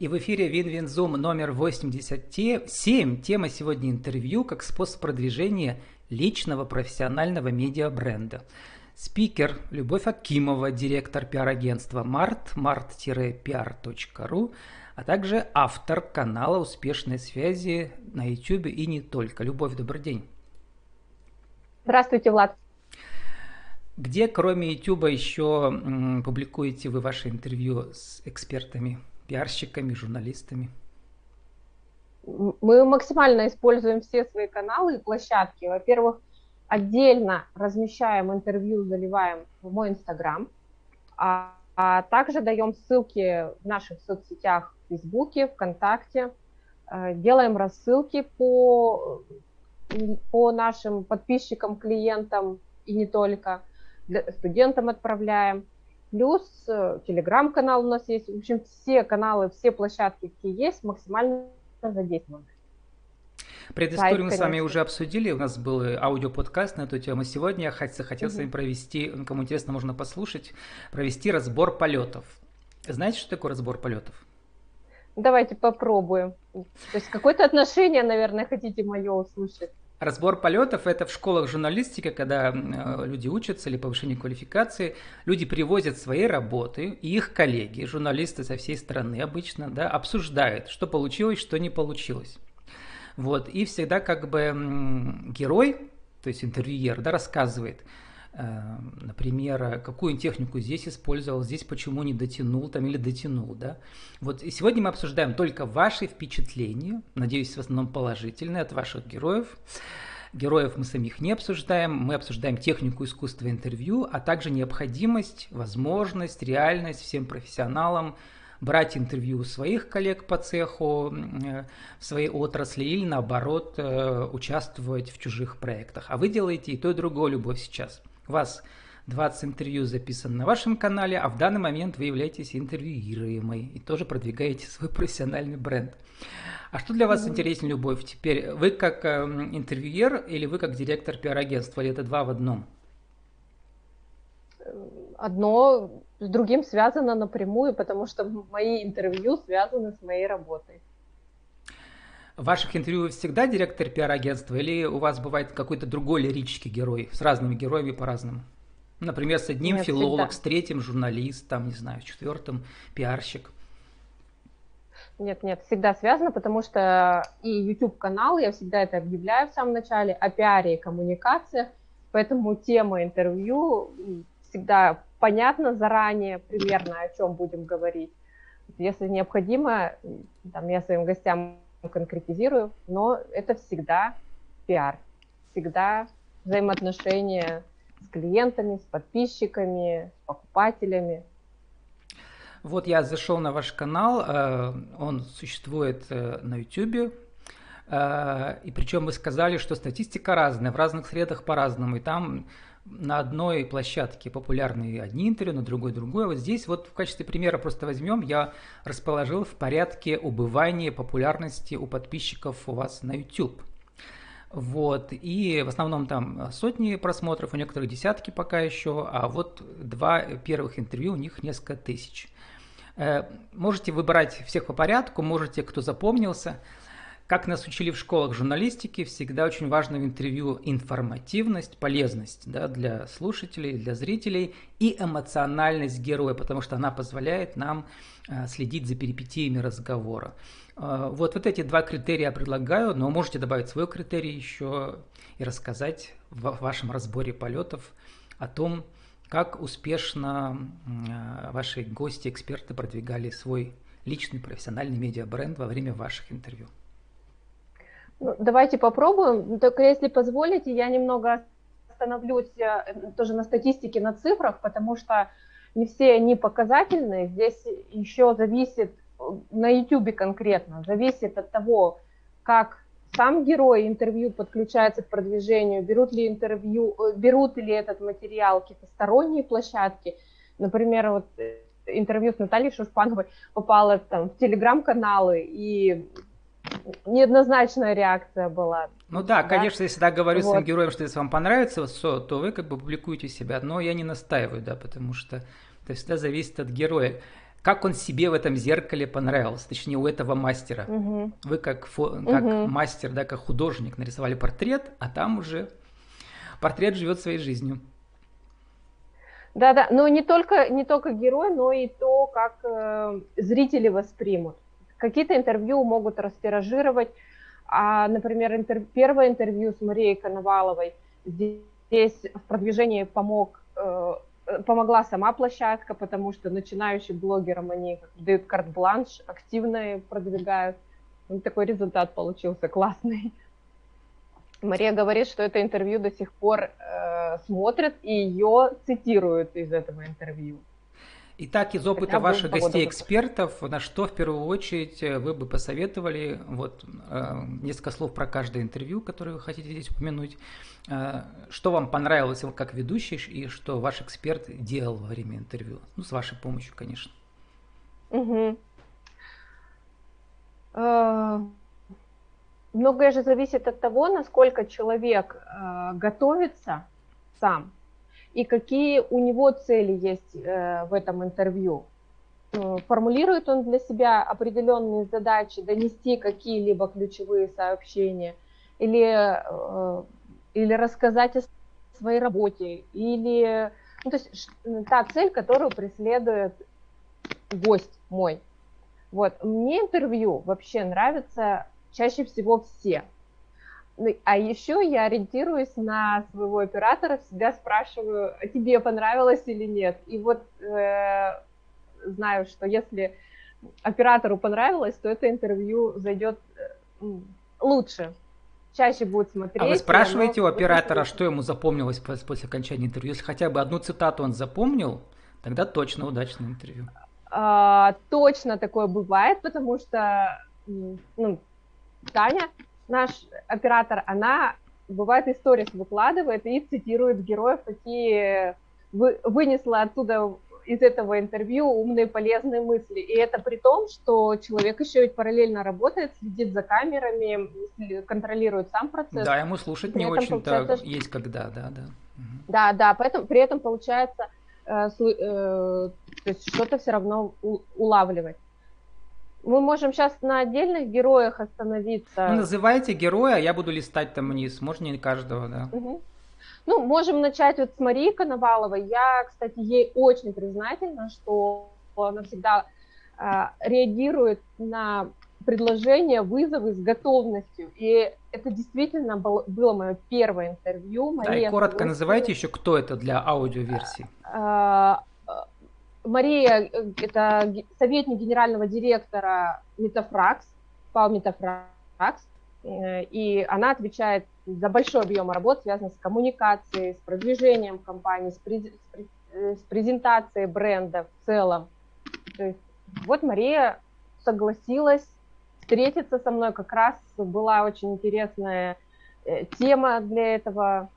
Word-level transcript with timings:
И 0.00 0.08
в 0.08 0.18
эфире 0.18 0.48
Win-Win 0.48 0.89
Zoom 0.89 1.12
номер 1.12 1.52
87. 1.52 3.20
Тема 3.20 3.48
сегодня 3.48 3.92
интервью 3.92 4.42
как 4.42 4.64
способ 4.64 5.00
продвижения 5.00 5.78
личного 6.10 6.64
профессионального 6.64 7.48
медиабренда. 7.48 8.44
Спикер 8.96 9.60
Любовь 9.70 10.08
Акимова, 10.08 10.72
директор 10.72 11.24
пиар-агентства 11.24 12.02
Март, 12.02 12.54
mart-pr.ru, 12.56 14.52
а 14.96 15.04
также 15.04 15.46
автор 15.54 16.00
канала 16.00 16.58
«Успешной 16.58 17.20
связи» 17.20 17.92
на 18.12 18.28
YouTube 18.28 18.66
и 18.66 18.86
не 18.88 19.00
только. 19.00 19.44
Любовь, 19.44 19.76
добрый 19.76 20.00
день. 20.02 20.24
Здравствуйте, 21.84 22.32
Влад. 22.32 22.56
Где, 23.96 24.26
кроме 24.26 24.72
YouTube, 24.72 25.04
еще 25.04 25.72
публикуете 26.24 26.88
вы 26.88 26.98
ваши 27.00 27.28
интервью 27.28 27.92
с 27.92 28.22
экспертами, 28.24 28.98
пиарщиками, 29.26 29.94
журналистами? 29.94 30.70
Мы 32.26 32.84
максимально 32.84 33.48
используем 33.48 34.00
все 34.00 34.24
свои 34.24 34.46
каналы 34.46 34.96
и 34.96 34.98
площадки. 34.98 35.66
Во-первых, 35.66 36.20
отдельно 36.68 37.44
размещаем 37.54 38.32
интервью, 38.32 38.84
заливаем 38.84 39.40
в 39.60 39.72
мой 39.72 39.90
Инстаграм, 39.90 40.48
а, 41.16 41.54
а 41.76 42.02
также 42.02 42.40
даем 42.40 42.74
ссылки 42.74 43.46
в 43.62 43.66
наших 43.66 44.00
соцсетях, 44.00 44.74
в 44.84 44.88
Фейсбуке, 44.88 45.48
ВКонтакте, 45.48 46.30
э, 46.90 47.14
делаем 47.14 47.56
рассылки 47.56 48.22
по, 48.38 49.22
по 50.30 50.52
нашим 50.52 51.04
подписчикам, 51.04 51.76
клиентам 51.76 52.58
и 52.86 52.94
не 52.94 53.06
только– 53.06 53.62
студентам 54.38 54.88
отправляем. 54.88 55.66
Плюс 56.14 56.42
э, 56.68 57.00
телеграм-канал 57.08 57.84
у 57.84 57.88
нас 57.88 58.08
есть. 58.08 58.28
В 58.28 58.38
общем, 58.38 58.60
все 58.60 59.02
каналы, 59.02 59.50
все 59.50 59.72
площадки, 59.72 60.28
какие 60.28 60.56
есть, 60.56 60.84
максимально 60.84 61.48
задействованы. 61.82 62.44
Предысторию 63.74 64.18
Сайт, 64.18 64.24
мы 64.24 64.30
с 64.30 64.38
вами 64.38 64.60
уже 64.60 64.78
обсудили, 64.78 65.32
у 65.32 65.36
нас 65.38 65.58
был 65.58 65.82
аудиоподкаст 65.82 66.76
на 66.76 66.82
эту 66.82 67.00
тему. 67.00 67.24
Сегодня 67.24 67.64
я 67.64 67.70
хотел, 67.72 68.06
хотел 68.06 68.28
угу. 68.28 68.34
с 68.34 68.36
вами 68.36 68.48
провести, 68.48 69.10
кому 69.26 69.42
интересно, 69.42 69.72
можно 69.72 69.92
послушать, 69.92 70.52
провести 70.92 71.32
разбор 71.32 71.76
полетов. 71.76 72.24
Знаете, 72.86 73.18
что 73.18 73.30
такое 73.30 73.48
разбор 73.48 73.78
полетов? 73.78 74.14
Давайте 75.16 75.56
попробуем. 75.56 76.34
То 76.52 76.64
есть 76.92 77.08
какое-то 77.08 77.44
отношение, 77.44 78.04
наверное, 78.04 78.46
хотите 78.46 78.84
мое 78.84 79.10
услышать. 79.10 79.72
Разбор 80.04 80.38
полетов– 80.38 80.82
это 80.86 81.06
в 81.06 81.12
школах 81.12 81.48
журналистики, 81.48 82.10
когда 82.10 82.50
э, 82.50 83.06
люди 83.06 83.26
учатся 83.26 83.70
или 83.70 83.78
повышение 83.78 84.18
квалификации, 84.18 84.96
люди 85.24 85.46
привозят 85.46 85.96
свои 85.96 86.26
работы, 86.26 86.90
и 87.00 87.16
их 87.16 87.32
коллеги, 87.32 87.86
журналисты 87.86 88.44
со 88.44 88.58
всей 88.58 88.76
страны 88.76 89.22
обычно, 89.22 89.70
да, 89.70 89.88
обсуждают, 89.88 90.68
что 90.68 90.86
получилось, 90.86 91.38
что 91.38 91.58
не 91.58 91.70
получилось. 91.70 92.36
Вот, 93.16 93.48
и 93.48 93.64
всегда 93.64 94.00
как 94.00 94.28
бы 94.28 94.54
герой, 95.28 95.78
то 96.22 96.28
есть 96.28 96.44
интервьюер, 96.44 97.00
да, 97.00 97.10
рассказывает– 97.10 97.80
например, 98.36 99.80
какую 99.80 100.16
технику 100.16 100.58
здесь 100.58 100.88
использовал, 100.88 101.42
здесь 101.44 101.62
почему 101.62 102.02
не 102.02 102.12
дотянул 102.12 102.68
там 102.68 102.86
или 102.86 102.96
дотянул, 102.96 103.54
да. 103.54 103.78
Вот 104.20 104.42
и 104.42 104.50
сегодня 104.50 104.82
мы 104.82 104.88
обсуждаем 104.88 105.34
только 105.34 105.66
ваши 105.66 106.06
впечатления, 106.06 107.02
надеюсь, 107.14 107.54
в 107.54 107.60
основном 107.60 107.92
положительные 107.92 108.62
от 108.62 108.72
ваших 108.72 109.06
героев. 109.06 109.46
Героев 110.32 110.76
мы 110.76 110.84
самих 110.84 111.20
не 111.20 111.30
обсуждаем, 111.30 111.94
мы 111.94 112.14
обсуждаем 112.14 112.56
технику 112.56 113.04
искусства 113.04 113.48
интервью, 113.48 114.08
а 114.10 114.18
также 114.18 114.50
необходимость, 114.50 115.46
возможность, 115.52 116.42
реальность 116.42 117.02
всем 117.02 117.26
профессионалам 117.26 118.16
брать 118.60 118.96
интервью 118.96 119.38
у 119.38 119.44
своих 119.44 119.88
коллег 119.88 120.26
по 120.26 120.38
цеху, 120.38 121.14
э, 121.14 121.66
в 122.00 122.04
своей 122.04 122.30
отрасли 122.30 122.82
или 122.84 123.04
наоборот 123.04 123.74
э, 123.76 124.28
участвовать 124.32 125.10
в 125.10 125.18
чужих 125.18 125.58
проектах. 125.58 126.06
А 126.08 126.16
вы 126.16 126.28
делаете 126.28 126.72
и 126.72 126.76
то, 126.76 126.90
и 126.90 126.94
другое, 126.94 127.30
Любовь, 127.30 127.60
сейчас– 127.60 128.02
у 128.28 128.32
вас 128.32 128.62
20 129.06 129.44
интервью 129.44 129.84
записано 129.84 130.36
на 130.38 130.46
вашем 130.46 130.76
канале, 130.76 131.18
а 131.18 131.28
в 131.28 131.36
данный 131.36 131.60
момент 131.60 131.98
вы 131.98 132.04
являетесь 132.04 132.56
интервьюируемой 132.56 133.70
и 133.74 133.78
тоже 133.78 134.04
продвигаете 134.04 134.66
свой 134.66 134.88
профессиональный 134.88 135.56
бренд. 135.56 135.94
А 136.72 136.78
что 136.78 136.92
для 136.92 137.06
вас 137.06 137.28
интереснее, 137.28 137.70
Любовь, 137.70 138.04
теперь? 138.04 138.50
Вы 138.52 138.70
как 138.70 139.04
э, 139.04 139.24
интервьюер 139.52 140.24
или 140.26 140.46
вы 140.46 140.58
как 140.58 140.74
директор 140.74 141.16
пиар-агентства, 141.16 141.82
или 141.82 141.90
это 141.90 142.02
два 142.02 142.24
в 142.24 142.30
одном? 142.30 142.66
Одно 145.16 146.02
с 146.18 146.28
другим 146.28 146.64
связано 146.64 147.14
напрямую, 147.14 147.74
потому 147.74 148.06
что 148.06 148.24
мои 148.50 148.82
интервью 148.82 149.36
связаны 149.36 149.92
с 149.92 150.02
моей 150.02 150.26
работой. 150.26 150.80
В 152.36 152.42
ваших 152.42 152.74
интервью 152.74 153.10
всегда 153.10 153.46
директор 153.46 153.88
пиар-агентства 153.88 154.56
или 154.56 154.84
у 154.84 154.98
вас 154.98 155.20
бывает 155.20 155.52
какой-то 155.52 155.86
другой 155.86 156.22
лирический 156.22 156.68
герой 156.68 157.08
с 157.12 157.22
разными 157.22 157.54
героями 157.54 157.92
по-разному? 157.92 158.40
Например, 158.98 159.38
с 159.38 159.50
одним 159.50 159.76
Нет, 159.76 159.86
филолог, 159.86 160.30
всегда. 160.30 160.40
с 160.40 160.40
третьим 160.40 160.80
журналист, 160.80 161.46
там, 161.48 161.68
не 161.68 161.74
знаю, 161.74 162.00
с 162.00 162.04
четвертым 162.04 162.64
пиарщик. 162.94 163.52
Нет, 165.20 165.44
нет, 165.44 165.62
всегда 165.66 165.94
связано, 165.94 166.32
потому 166.32 166.62
что 166.62 167.22
и 167.42 167.50
YouTube-канал, 167.50 168.38
я 168.38 168.50
всегда 168.50 168.82
это 168.82 168.96
объявляю 168.96 169.48
в 169.48 169.52
самом 169.52 169.72
начале, 169.72 170.12
о 170.12 170.28
пиаре 170.28 170.74
и 170.74 170.76
коммуникациях, 170.76 171.68
поэтому 172.10 172.56
тема 172.56 173.04
интервью 173.04 173.92
всегда 174.48 175.04
понятна 175.20 175.74
заранее 175.74 176.40
примерно, 176.40 177.00
о 177.00 177.16
чем 177.16 177.34
будем 177.34 177.64
говорить. 177.64 178.10
Если 178.76 179.06
необходимо, 179.06 179.92
там, 180.52 180.66
я 180.66 180.82
своим 180.82 181.04
гостям 181.04 181.58
конкретизирую, 181.88 182.72
но 182.86 183.18
это 183.32 183.54
всегда 183.54 184.14
пиар, 184.66 184.98
всегда 185.50 186.06
взаимоотношения 186.44 187.62
с 188.02 188.08
клиентами, 188.08 188.76
с 188.76 188.82
подписчиками, 188.82 190.10
с 190.22 190.26
покупателями. 190.26 191.22
Вот 192.62 192.86
я 192.86 193.02
зашел 193.02 193.38
на 193.38 193.52
ваш 193.52 193.72
канал, 193.72 194.24
э, 194.26 194.72
он 194.98 195.20
существует 195.20 196.06
э, 196.08 196.38
на 196.42 196.56
YouTube, 196.56 197.12
э, 197.88 198.56
и 198.64 198.70
причем 198.70 199.04
вы 199.04 199.12
сказали, 199.12 199.58
что 199.58 199.74
статистика 199.74 200.34
разная, 200.34 200.72
в 200.72 200.76
разных 200.76 201.06
средах 201.06 201.44
по-разному, 201.44 201.96
и 201.96 202.00
там 202.00 202.46
на 202.84 203.18
одной 203.18 203.64
площадке 203.64 204.30
популярны 204.30 205.00
одни 205.00 205.28
интервью, 205.28 205.54
на 205.54 205.62
другой 205.62 205.92
другое. 205.92 206.26
Вот 206.26 206.36
здесь 206.36 206.66
вот 206.66 206.86
в 206.86 206.92
качестве 206.92 207.24
примера 207.24 207.58
просто 207.58 207.86
возьмем, 207.86 208.20
я 208.20 208.52
расположил 208.84 209.44
в 209.44 209.54
порядке 209.54 210.18
убывания 210.18 210.92
популярности 210.92 211.74
у 211.74 211.86
подписчиков 211.86 212.56
у 212.68 212.72
вас 212.72 213.02
на 213.02 213.12
YouTube. 213.12 213.62
Вот, 214.50 215.08
и 215.10 215.62
в 215.62 215.68
основном 215.68 216.06
там 216.06 216.52
сотни 216.52 216.94
просмотров, 216.94 217.54
у 217.54 217.56
некоторых 217.56 217.88
десятки 217.88 218.30
пока 218.30 218.60
еще, 218.60 219.08
а 219.10 219.26
вот 219.28 219.62
два 219.78 220.20
первых 220.22 220.78
интервью, 220.78 221.14
у 221.14 221.16
них 221.16 221.42
несколько 221.42 221.74
тысяч. 221.74 222.28
Э, 222.96 223.24
можете 223.52 223.90
выбирать 223.90 224.44
всех 224.46 224.66
по 224.66 224.72
порядку, 224.72 225.22
можете, 225.22 225.62
кто 225.62 225.80
запомнился– 225.80 226.60
как 227.26 227.46
нас 227.46 227.66
учили 227.66 227.90
в 227.90 227.98
школах 227.98 228.34
журналистики, 228.34 229.02
всегда 229.04 229.46
очень 229.46 229.68
важно 229.68 229.98
в 229.98 230.04
интервью 230.04 230.60
информативность, 230.62 231.78
полезность 231.78 232.42
да, 232.44 232.68
для 232.68 233.06
слушателей, 233.06 233.78
для 233.78 233.94
зрителей 233.94 234.54
и 234.78 234.94
эмоциональность 234.98 236.00
героя, 236.00 236.34
потому 236.34 236.60
что 236.60 236.76
она 236.76 236.90
позволяет 236.90 237.56
нам 237.56 237.86
э, 238.28 238.46
следить 238.46 238.86
за 238.86 238.94
перипетиями 238.94 239.58
разговора. 239.58 240.34
Э, 240.76 241.08
вот, 241.10 241.34
вот 241.34 241.46
эти 241.46 241.62
два 241.62 241.80
критерия 241.80 242.26
я 242.26 242.32
предлагаю, 242.32 242.94
но 242.94 243.08
можете 243.08 243.38
добавить 243.38 243.70
свой 243.70 243.86
критерий 243.86 244.34
еще 244.34 244.98
и 245.38 245.44
рассказать 245.44 246.14
в 246.28 246.58
вашем 246.60 246.90
разборе 246.90 247.32
полетов 247.32 247.94
о 248.38 248.48
том, 248.48 248.84
как 249.30 249.62
успешно 249.62 250.70
э, 250.86 251.50
ваши 251.52 251.84
гости, 251.84 252.28
эксперты 252.28 252.74
продвигали 252.74 253.30
свой 253.30 253.72
личный 254.04 254.40
профессиональный 254.40 254.98
медиабренд 254.98 255.58
во 255.58 255.66
время 255.66 255.94
ваших 255.94 256.30
интервью. 256.30 256.68
Ну, 258.20 258.34
давайте 258.38 258.78
попробуем. 258.78 259.58
Только 259.58 259.82
если 259.82 260.08
позволите, 260.08 260.74
я 260.74 260.88
немного 260.88 261.44
остановлюсь 261.88 262.50
э, 262.58 263.12
тоже 263.16 263.34
на 263.34 263.44
статистике, 263.44 264.00
на 264.00 264.12
цифрах, 264.12 264.60
потому 264.60 264.96
что 264.96 265.28
не 265.74 265.86
все 265.86 266.12
они 266.14 266.36
показательные. 266.36 267.28
Здесь 267.28 267.66
еще 267.90 268.34
зависит, 268.34 268.92
на 269.50 269.68
YouTube 269.68 270.14
конкретно, 270.14 270.82
зависит 270.86 271.38
от 271.38 271.50
того, 271.50 271.98
как 272.42 272.78
сам 273.16 273.44
герой 273.44 273.86
интервью 273.86 274.30
подключается 274.30 275.02
к 275.02 275.08
продвижению, 275.08 275.82
берут 275.82 276.12
ли 276.12 276.28
интервью, 276.28 276.94
э, 276.98 277.12
берут 277.16 277.56
ли 277.56 277.72
этот 277.72 278.00
материал 278.00 278.60
какие-то 278.60 278.86
сторонние 278.94 279.44
площадки. 279.44 280.16
Например, 280.58 281.10
вот 281.10 281.26
э, 281.38 281.58
интервью 281.86 282.32
с 282.32 282.38
Натальей 282.38 282.72
Шушпановой 282.72 283.26
попало 283.52 283.98
там 283.98 284.30
в 284.30 284.36
телеграм-каналы, 284.38 285.40
и 285.40 286.08
неоднозначная 287.06 287.94
реакция 287.94 288.48
была. 288.48 288.88
Ну 289.08 289.22
да, 289.22 289.42
да? 289.42 289.48
конечно, 289.48 289.82
если 289.82 290.02
я 290.02 290.10
говорю 290.10 290.40
вот. 290.40 290.50
своим 290.50 290.64
героям, 290.64 290.90
что 290.90 291.02
если 291.02 291.18
вам 291.18 291.30
понравится, 291.30 291.86
то 291.86 292.38
вы 292.38 292.52
как 292.52 292.68
бы 292.68 292.78
публикуете 292.78 293.28
себя. 293.28 293.60
Но 293.62 293.80
я 293.80 293.94
не 293.94 294.04
настаиваю, 294.04 294.62
да, 294.62 294.76
потому 294.76 295.12
что 295.14 295.42
это 295.84 295.94
всегда 295.94 296.16
зависит 296.16 296.60
от 296.60 296.68
героя. 296.68 297.20
как 297.62 297.84
он 297.84 297.94
себе 297.94 298.28
в 298.30 298.34
этом 298.34 298.56
зеркале 298.56 299.06
понравился, 299.06 299.68
точнее 299.68 299.96
у 299.96 300.06
этого 300.06 300.34
мастера. 300.34 300.84
Угу. 300.86 301.32
Вы 301.44 301.58
как, 301.58 301.86
фо, 301.86 302.10
как 302.10 302.44
угу. 302.44 302.66
мастер, 302.68 303.10
да, 303.10 303.24
как 303.24 303.40
художник 303.40 303.98
нарисовали 303.98 304.34
портрет, 304.34 304.90
а 304.98 305.08
там 305.08 305.38
уже 305.38 305.70
портрет 306.60 306.96
живет 306.96 307.20
своей 307.20 307.38
жизнью. 307.38 307.80
Да, 309.54 309.72
да, 309.72 309.86
но 309.90 310.08
не 310.08 310.22
только, 310.22 310.68
не 310.68 310.84
только 310.84 311.12
герой, 311.12 311.54
но 311.54 311.70
и 311.70 311.86
то, 311.86 312.26
как 312.26 312.56
э, 312.64 313.20
зрители 313.36 313.88
воспримут. 313.88 314.56
Какие-то 315.04 315.36
интервью 315.36 315.84
могут 315.84 316.18
растиражировать, 316.18 317.10
а, 317.66 318.08
например, 318.08 318.54
интер... 318.54 318.80
первое 318.94 319.28
интервью 319.28 319.74
с 319.78 319.82
Марией 319.82 320.14
Коноваловой, 320.14 320.94
здесь 321.26 322.22
в 322.34 322.40
продвижении 322.48 323.02
помог, 323.02 323.60
э, 323.76 324.14
помогла 324.64 325.04
сама 325.04 325.34
площадка, 325.34 325.92
потому 325.92 326.32
что 326.32 326.48
начинающим 326.48 327.18
блогерам 327.18 327.70
они 327.70 328.00
дают 328.16 328.46
карт-бланш, 328.46 329.20
активно 329.26 330.00
продвигают. 330.08 330.78
Ну, 331.28 331.38
такой 331.38 331.66
результат 331.66 332.14
получился 332.14 332.68
классный. 332.68 333.30
Мария 334.62 334.92
говорит, 334.92 335.28
что 335.28 335.42
это 335.42 335.60
интервью 335.60 335.98
до 335.98 336.10
сих 336.10 336.32
пор 336.32 336.70
э, 336.78 337.38
смотрят 337.44 337.94
и 338.00 338.10
ее 338.10 338.70
цитируют 338.86 339.54
из 339.54 339.70
этого 339.70 340.06
интервью. 340.06 340.60
Итак, 341.36 341.74
из 341.74 341.84
опыта 341.84 342.12
Хотя 342.12 342.20
ваших 342.20 342.50
гостей-экспертов, 342.52 343.60
на 343.62 343.80
что 343.80 344.06
в 344.06 344.12
первую 344.12 344.44
очередь 344.44 345.02
э, 345.02 345.18
вы 345.18 345.34
бы 345.34 345.46
посоветовали, 345.46 346.40
вот 346.46 346.84
э, 347.10 347.42
несколько 347.60 347.90
слов 347.90 348.14
про 348.14 348.26
каждое 348.26 348.62
интервью, 348.62 349.00
которое 349.00 349.32
вы 349.32 349.40
хотите 349.40 349.68
здесь 349.72 349.90
упомянуть, 349.90 350.38
э, 350.88 351.22
что 351.50 351.72
вам 351.72 351.90
понравилось 351.90 352.44
как 352.54 352.72
ведущий 352.72 353.16
и 353.16 353.48
что 353.48 353.80
ваш 353.80 354.00
эксперт 354.00 354.44
делал 354.48 354.94
во 354.94 355.08
время 355.08 355.38
интервью, 355.38 355.80
ну, 355.96 356.04
с 356.04 356.12
вашей 356.12 356.38
помощью, 356.38 356.72
конечно. 356.76 357.10
Угу. 358.10 358.58
Многое 362.74 363.10
же 363.10 363.22
зависит 363.22 363.66
от 363.66 363.80
того, 363.80 364.08
насколько 364.08 364.66
человек 364.66 365.36
э, 365.46 365.92
готовится 365.94 366.86
сам 367.40 367.72
и 368.34 368.44
какие 368.44 369.00
у 369.10 369.20
него 369.20 369.52
цели 369.52 369.92
есть 369.92 370.34
э, 370.34 370.84
в 370.86 370.92
этом 370.92 371.24
интервью. 371.24 371.86
Э, 372.52 372.80
формулирует 372.88 373.48
он 373.48 373.62
для 373.64 373.78
себя 373.78 374.22
определенные 374.22 375.06
задачи, 375.06 375.62
донести 375.62 376.16
какие-либо 376.16 376.88
ключевые 376.88 377.48
сообщения 377.48 378.34
или, 378.78 379.02
э, 379.04 380.04
или 380.54 380.74
рассказать 380.74 381.36
о 381.36 381.42
своей 381.96 382.18
работе, 382.18 382.84
или 382.92 383.72
ну, 384.04 384.10
то 384.10 384.16
есть 384.16 384.50
та 384.90 385.04
цель, 385.04 385.30
которую 385.30 385.70
преследует 385.70 386.54
гость 387.50 388.00
мой. 388.10 388.42
Вот. 389.12 389.42
Мне 389.44 389.80
интервью 389.80 390.38
вообще 390.38 390.84
нравится 390.84 391.68
чаще 391.92 392.24
всего 392.24 392.60
все. 392.60 393.04
Ну, 393.96 394.16
а 394.24 394.36
еще 394.36 394.80
я 394.84 395.04
ориентируюсь 395.04 395.76
на 395.76 396.24
своего 396.32 396.58
оператора, 396.58 397.18
всегда 397.18 397.52
спрашиваю, 397.52 398.34
а 398.40 398.46
тебе 398.48 398.80
понравилось 398.80 399.42
или 399.46 399.64
нет. 399.64 400.00
И 400.06 400.18
вот 400.18 400.42
э, 400.60 401.40
знаю, 402.04 402.46
что 402.46 402.66
если 402.66 403.16
оператору 403.82 404.36
понравилось, 404.36 404.94
то 404.96 405.08
это 405.08 405.30
интервью 405.30 405.92
зайдет 405.96 406.40
э, 406.56 407.12
лучше, 407.60 408.12
чаще 408.72 409.04
будет 409.04 409.30
смотреть. 409.30 409.62
А 409.62 409.66
вы 409.66 409.76
спрашиваете 409.76 410.40
у 410.40 410.46
оператора, 410.46 411.04
что 411.04 411.22
ему 411.22 411.42
запомнилось 411.42 412.00
после 412.00 412.48
окончания 412.48 412.86
интервью? 412.86 413.12
Если 413.12 413.24
хотя 413.24 413.48
бы 413.48 413.60
одну 413.60 413.78
цитату 413.78 414.24
он 414.24 414.32
запомнил, 414.32 415.02
тогда 415.42 415.64
точно 415.66 416.06
удачное 416.06 416.48
интервью. 416.48 416.88
А, 417.30 417.94
точно 418.10 418.58
такое 418.58 418.88
бывает, 418.88 419.40
потому 419.40 419.78
что 419.78 420.38
ну, 420.66 421.38
Таня, 422.12 422.48
наш 422.88 423.10
оператор, 423.46 424.02
она 424.06 424.56
бывает 424.88 425.28
истории 425.28 425.66
выкладывает 425.72 426.46
и 426.46 426.60
цитирует 426.60 427.24
героев, 427.24 427.60
какие 427.64 428.54
вы, 428.92 429.18
вынесла 429.24 429.82
оттуда 429.82 430.34
из 430.66 430.80
этого 430.80 431.18
интервью 431.20 431.66
умные 431.66 432.06
полезные 432.06 432.60
мысли. 432.60 433.00
И 433.00 433.16
это 433.16 433.38
при 433.38 433.56
том, 433.56 433.88
что 433.88 434.36
человек 434.36 434.80
еще 434.80 435.02
ведь 435.02 435.14
параллельно 435.14 435.62
работает, 435.62 436.12
следит 436.18 436.52
за 436.52 436.62
камерами, 436.62 438.02
контролирует 438.02 438.70
сам 438.70 438.88
процесс. 438.88 439.26
Да, 439.26 439.36
ему 439.38 439.56
слушать 439.56 439.92
при 439.92 440.00
не 440.00 440.06
очень-то 440.06 440.50
получается... 440.50 440.84
есть 440.84 441.08
когда, 441.08 441.50
да, 441.54 441.70
да. 441.70 441.82
Да, 442.48 442.72
да, 442.72 442.94
поэтому 442.94 443.26
при 443.26 443.40
этом 443.40 443.58
получается 443.58 444.28
э, 444.66 444.88
э, 444.88 444.90
то 444.98 445.92
есть 446.24 446.48
что-то 446.48 446.78
все 446.78 446.92
равно 446.92 447.34
у, 447.42 447.58
улавливать. 447.76 448.36
Мы 449.44 449.60
можем 449.60 449.92
сейчас 449.92 450.16
на 450.22 450.40
отдельных 450.40 450.88
героях 450.88 451.40
остановиться. 451.40 452.28
Ну, 452.28 452.36
называйте 452.36 452.92
героя, 452.94 453.36
я 453.36 453.52
буду 453.52 453.70
листать 453.70 454.14
там 454.14 454.30
вниз. 454.30 454.60
Можно 454.60 454.86
не 454.86 454.98
каждого, 454.98 455.48
да. 455.48 455.68
Угу. 455.72 456.02
Ну, 456.66 456.80
можем 456.80 457.20
начать 457.20 457.58
вот 457.58 457.70
с 457.76 457.80
Марии 457.80 458.10
Коноваловой. 458.10 458.86
Я, 458.86 459.24
кстати, 459.28 459.58
ей 459.58 459.92
очень 459.94 460.32
признательна, 460.32 461.10
что 461.10 461.70
она 461.96 462.22
всегда 462.22 462.64
э, 463.18 463.24
реагирует 463.60 464.40
на 464.58 465.10
предложения, 465.44 466.22
вызовы 466.22 466.72
с 466.72 466.78
готовностью. 466.78 467.70
И 467.76 468.12
это 468.32 468.50
действительно 468.50 469.16
было, 469.16 469.44
было 469.46 469.74
мое 469.74 469.98
первое 470.08 470.52
интервью. 470.52 471.12
Мария 471.12 471.42
да, 471.42 471.48
и 471.48 471.50
коротко 471.50 471.84
называйте 471.84 472.32
еще, 472.32 472.48
кто 472.48 472.78
это 472.78 472.96
для 472.96 473.22
аудиоверсии. 473.24 474.06
Э, 474.24 474.96
Мария, 476.04 476.68
э, 476.70 476.92
это 477.02 477.52
советник 477.78 478.18
генерального 478.18 478.66
директора 478.66 479.62
Метафракс, 479.78 480.46
ПАО 480.92 481.08
Метафракс, 481.08 482.28
э, 482.62 483.04
и 483.04 483.42
она 483.48 483.70
отвечает 483.70 484.26
за 484.46 484.68
большой 484.68 485.02
объем 485.02 485.30
работ, 485.30 485.62
связанный 485.62 485.90
с 485.90 485.98
коммуникацией, 486.00 486.94
с 486.94 486.96
продвижением 487.06 487.78
компании, 487.78 488.30
с, 488.30 488.38
през, 488.38 488.64
с 489.32 489.58
презентацией 489.68 490.46
бренда 490.46 491.04
в 491.04 491.26
целом. 491.26 491.68
То 492.36 492.44
есть 492.44 492.60
вот 493.06 493.22
Мария 493.22 493.80
согласилась 494.22 495.06
встретиться 495.60 496.18
со 496.18 496.30
мной, 496.30 496.52
как 496.52 496.72
раз 496.72 496.94
была 497.16 497.64
очень 497.64 497.94
интересная 497.94 498.76
э, 499.24 499.46
тема 499.58 500.00
для 500.00 500.34
этого, 500.34 500.90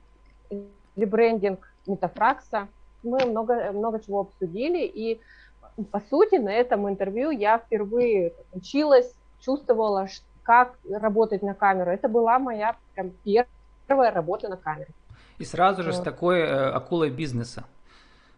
ребрендинг 0.96 1.72
Метафракса 1.86 2.68
мы 3.02 3.24
много, 3.26 3.72
много 3.72 4.00
чего 4.00 4.20
обсудили, 4.20 4.84
и 4.84 5.20
по 5.90 6.00
сути 6.00 6.36
на 6.36 6.52
этом 6.52 6.88
интервью 6.88 7.30
я 7.30 7.58
впервые 7.58 8.32
училась, 8.52 9.12
чувствовала, 9.40 10.08
как 10.42 10.74
работать 10.90 11.42
на 11.42 11.54
камеру. 11.54 11.90
Это 11.90 12.08
была 12.08 12.38
моя 12.38 12.76
прям 12.94 13.12
первая 13.86 14.10
работа 14.12 14.48
на 14.48 14.56
камере. 14.56 14.88
И 15.38 15.44
сразу 15.44 15.82
же 15.82 15.92
вот. 15.92 16.00
с 16.00 16.02
такой 16.02 16.40
э, 16.40 16.70
акулой 16.70 17.10
бизнеса. 17.10 17.64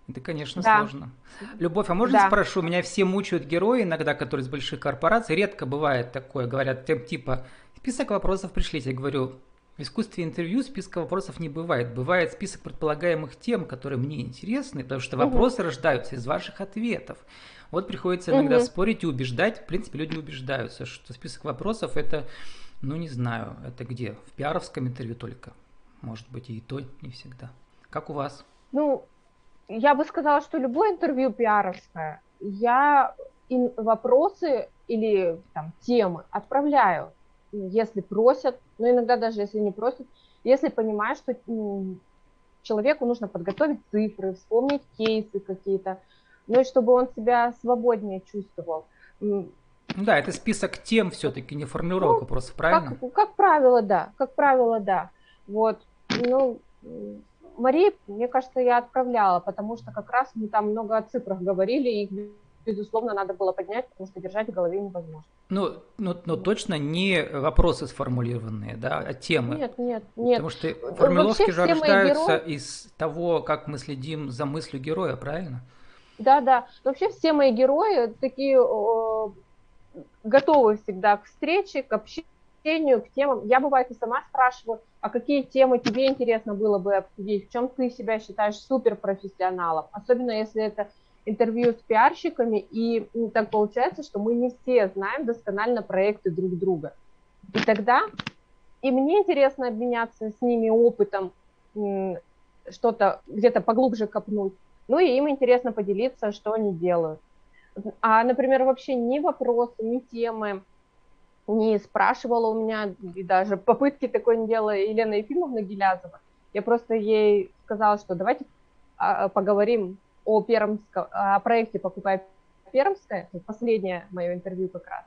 Это, 0.09 0.21
конечно, 0.21 0.61
да. 0.61 0.79
сложно. 0.79 1.11
Любовь, 1.59 1.89
а 1.89 1.95
можно 1.95 2.19
да. 2.19 2.27
спрошу? 2.27 2.63
Меня 2.63 2.83
все 2.83 3.05
мучают 3.05 3.45
герои 3.45 3.85
иногда, 3.85 4.15
которые 4.15 4.45
из 4.45 4.49
больших 4.49 4.81
корпораций. 4.81 5.37
Редко 5.37 5.67
бывает 5.67 6.13
такое. 6.13 6.47
Говорят, 6.47 6.85
тем 6.85 7.05
типа, 7.05 7.47
список 7.77 8.11
вопросов 8.11 8.53
пришлите. 8.53 8.91
Я 8.91 8.97
говорю, 8.97 9.39
в 9.77 9.83
искусстве 9.83 10.25
интервью 10.25 10.63
списка 10.63 10.99
вопросов 11.01 11.41
не 11.41 11.49
бывает. 11.49 11.95
Бывает 11.95 12.33
список 12.33 12.61
предполагаемых 12.63 13.37
тем, 13.37 13.65
которые 13.65 13.99
мне 13.99 14.21
интересны, 14.21 14.83
потому 14.83 15.01
что 15.01 15.17
вопросы 15.17 15.57
угу. 15.57 15.65
рождаются 15.65 16.17
из 16.17 16.27
ваших 16.27 16.61
ответов. 16.61 17.19
Вот 17.71 17.87
приходится 17.87 18.33
иногда 18.33 18.57
угу. 18.57 18.65
спорить 18.65 19.05
и 19.05 19.07
убеждать. 19.07 19.63
В 19.63 19.67
принципе, 19.67 19.99
люди 19.99 20.19
убеждаются, 20.19 20.85
что 20.85 21.13
список 21.13 21.45
вопросов 21.45 21.97
это, 21.97 22.27
ну 22.83 22.97
не 22.97 23.09
знаю, 23.09 23.57
это 23.67 23.85
где? 23.85 24.17
В 24.27 24.33
пиаровском 24.33 24.87
интервью 24.87 25.15
только. 25.15 25.53
Может 26.03 26.29
быть, 26.31 26.51
и 26.51 26.61
то 26.61 26.81
не 27.03 27.11
всегда. 27.11 27.51
Как 27.91 28.11
у 28.11 28.13
вас? 28.13 28.45
Ну, 28.73 29.07
я 29.69 29.95
бы 29.95 30.05
сказала, 30.05 30.41
что 30.41 30.59
любое 30.59 30.93
интервью 30.93 31.33
пиаровское. 31.33 32.21
Я 32.41 33.15
вопросы 33.77 34.69
или 34.89 35.41
там 35.55 35.73
темы 35.81 36.25
отправляю 36.31 37.13
если 37.53 38.01
просят, 38.01 38.59
но 38.79 38.91
иногда 38.91 39.17
даже 39.17 39.41
если 39.41 39.59
не 39.59 39.73
просят, 39.73 40.07
если 40.45 40.69
понимаешь, 40.69 41.19
что 41.19 41.35
человеку 42.63 43.07
нужно 43.07 43.29
подготовить 43.29 43.81
цифры, 43.91 44.35
вспомнить 44.35 44.83
кейсы 44.97 45.41
какие-то, 45.41 45.99
ну 46.47 46.61
и 46.61 46.65
чтобы 46.65 46.93
он 46.93 47.09
себя 47.17 47.55
свободнее 47.61 48.23
чувствовал. 48.33 48.87
Да, 49.21 50.19
это 50.19 50.33
список 50.33 50.79
тем 50.79 51.11
все-таки, 51.11 51.55
не 51.55 51.65
формулировка, 51.65 52.21
ну, 52.21 52.27
просто 52.27 52.55
правильно? 52.55 52.97
Как, 52.97 53.13
как 53.13 53.35
правило, 53.35 53.83
да, 53.83 54.13
как 54.17 54.35
правило, 54.35 54.79
да. 54.79 55.11
Вот, 55.49 55.81
ну, 56.09 56.59
Марии, 57.57 57.93
мне 58.07 58.29
кажется, 58.29 58.61
я 58.61 58.79
отправляла, 58.79 59.41
потому 59.41 59.77
что 59.77 59.91
как 59.93 60.09
раз 60.11 60.31
мы 60.35 60.49
там 60.49 60.71
много 60.71 60.97
о 60.97 61.03
цифрах 61.03 61.41
говорили, 61.41 61.89
и 61.89 62.31
безусловно, 62.65 63.15
надо 63.15 63.35
было 63.35 63.53
поднять, 63.53 63.89
потому 63.89 64.09
что 64.09 64.21
держать 64.21 64.49
в 64.49 64.53
голове 64.53 64.81
невозможно. 64.81 65.25
Ну, 65.49 65.75
ну, 65.99 66.17
ну 66.25 66.37
точно 66.37 66.79
не 66.79 67.23
вопросы 67.23 67.87
сформулированные, 67.87 68.77
да, 68.77 68.99
а 68.99 69.15
темы. 69.15 69.57
Нет, 69.57 69.79
нет, 69.79 70.05
нет. 70.17 70.37
Потому 70.37 70.51
что 70.51 70.95
формулировки 70.95 71.51
же 71.51 71.67
рождаются 71.67 72.39
герои... 72.39 72.53
из 72.53 72.89
того, 72.97 73.43
как 73.43 73.67
мы 73.67 73.79
следим 73.79 74.31
за 74.31 74.47
мыслью 74.47 74.81
героя, 74.81 75.17
правильно? 75.17 75.61
Да, 76.19 76.41
да. 76.41 76.67
Вообще 76.85 77.09
все 77.11 77.33
мои 77.33 77.51
герои 77.51 78.15
такие 78.21 78.61
о, 78.61 79.33
готовы 80.23 80.77
всегда 80.77 81.17
к 81.17 81.25
встрече, 81.25 81.83
к 81.83 81.93
общению, 81.93 83.03
к 83.03 83.11
темам. 83.11 83.47
Я 83.47 83.59
бывает 83.61 83.91
и 83.91 83.95
сама 83.95 84.23
спрашиваю, 84.29 84.81
а 85.01 85.09
какие 85.09 85.43
темы 85.43 85.79
тебе 85.79 86.07
интересно 86.07 86.55
было 86.55 86.79
бы 86.79 86.95
обсудить, 86.97 87.49
в 87.49 87.53
чем 87.53 87.69
ты 87.69 87.91
себя 87.91 88.21
считаешь 88.21 88.59
суперпрофессионалом, 88.59 89.87
особенно 89.93 90.31
если 90.31 90.63
это 90.63 90.89
интервью 91.31 91.73
с 91.73 91.83
пиарщиками, 91.87 92.59
и 92.59 93.09
так 93.33 93.51
получается, 93.51 94.03
что 94.03 94.19
мы 94.19 94.35
не 94.35 94.51
все 94.51 94.89
знаем 94.89 95.25
досконально 95.25 95.83
проекты 95.83 96.31
друг 96.31 96.59
друга. 96.59 96.95
И 97.55 97.59
тогда 97.65 98.03
и 98.83 98.91
мне 98.91 99.19
интересно 99.19 99.69
обменяться 99.69 100.31
с 100.31 100.41
ними 100.41 100.71
опытом, 100.71 101.33
что-то 102.69 103.21
где-то 103.27 103.61
поглубже 103.61 104.07
копнуть, 104.07 104.55
ну 104.89 104.99
и 104.99 105.17
им 105.17 105.29
интересно 105.29 105.73
поделиться, 105.73 106.33
что 106.33 106.53
они 106.53 106.73
делают. 106.73 107.21
А, 108.01 108.25
например, 108.25 108.65
вообще 108.65 108.95
ни 108.95 109.19
вопросы, 109.19 109.83
ни 109.83 109.99
темы 109.99 110.63
не 111.47 111.79
спрашивала 111.79 112.49
у 112.49 112.63
меня, 112.63 112.95
и 113.15 113.23
даже 113.23 113.57
попытки 113.57 114.09
такой 114.09 114.37
не 114.37 114.47
делала 114.47 114.77
Елена 114.77 115.15
Ефимовна 115.15 115.63
Гелязова. 115.63 116.21
Я 116.53 116.63
просто 116.63 116.95
ей 116.95 117.51
сказала, 117.65 117.99
что 117.99 118.15
давайте 118.15 118.45
а, 118.97 119.29
поговорим 119.29 119.99
о, 120.25 120.43
Пермском, 120.43 121.07
о 121.11 121.41
проекте 121.41 121.79
«Покупай 121.79 122.23
Пермское», 122.73 123.29
последнее 123.47 124.07
мое 124.11 124.35
интервью 124.35 124.69
как 124.69 124.87
раз. 124.87 125.05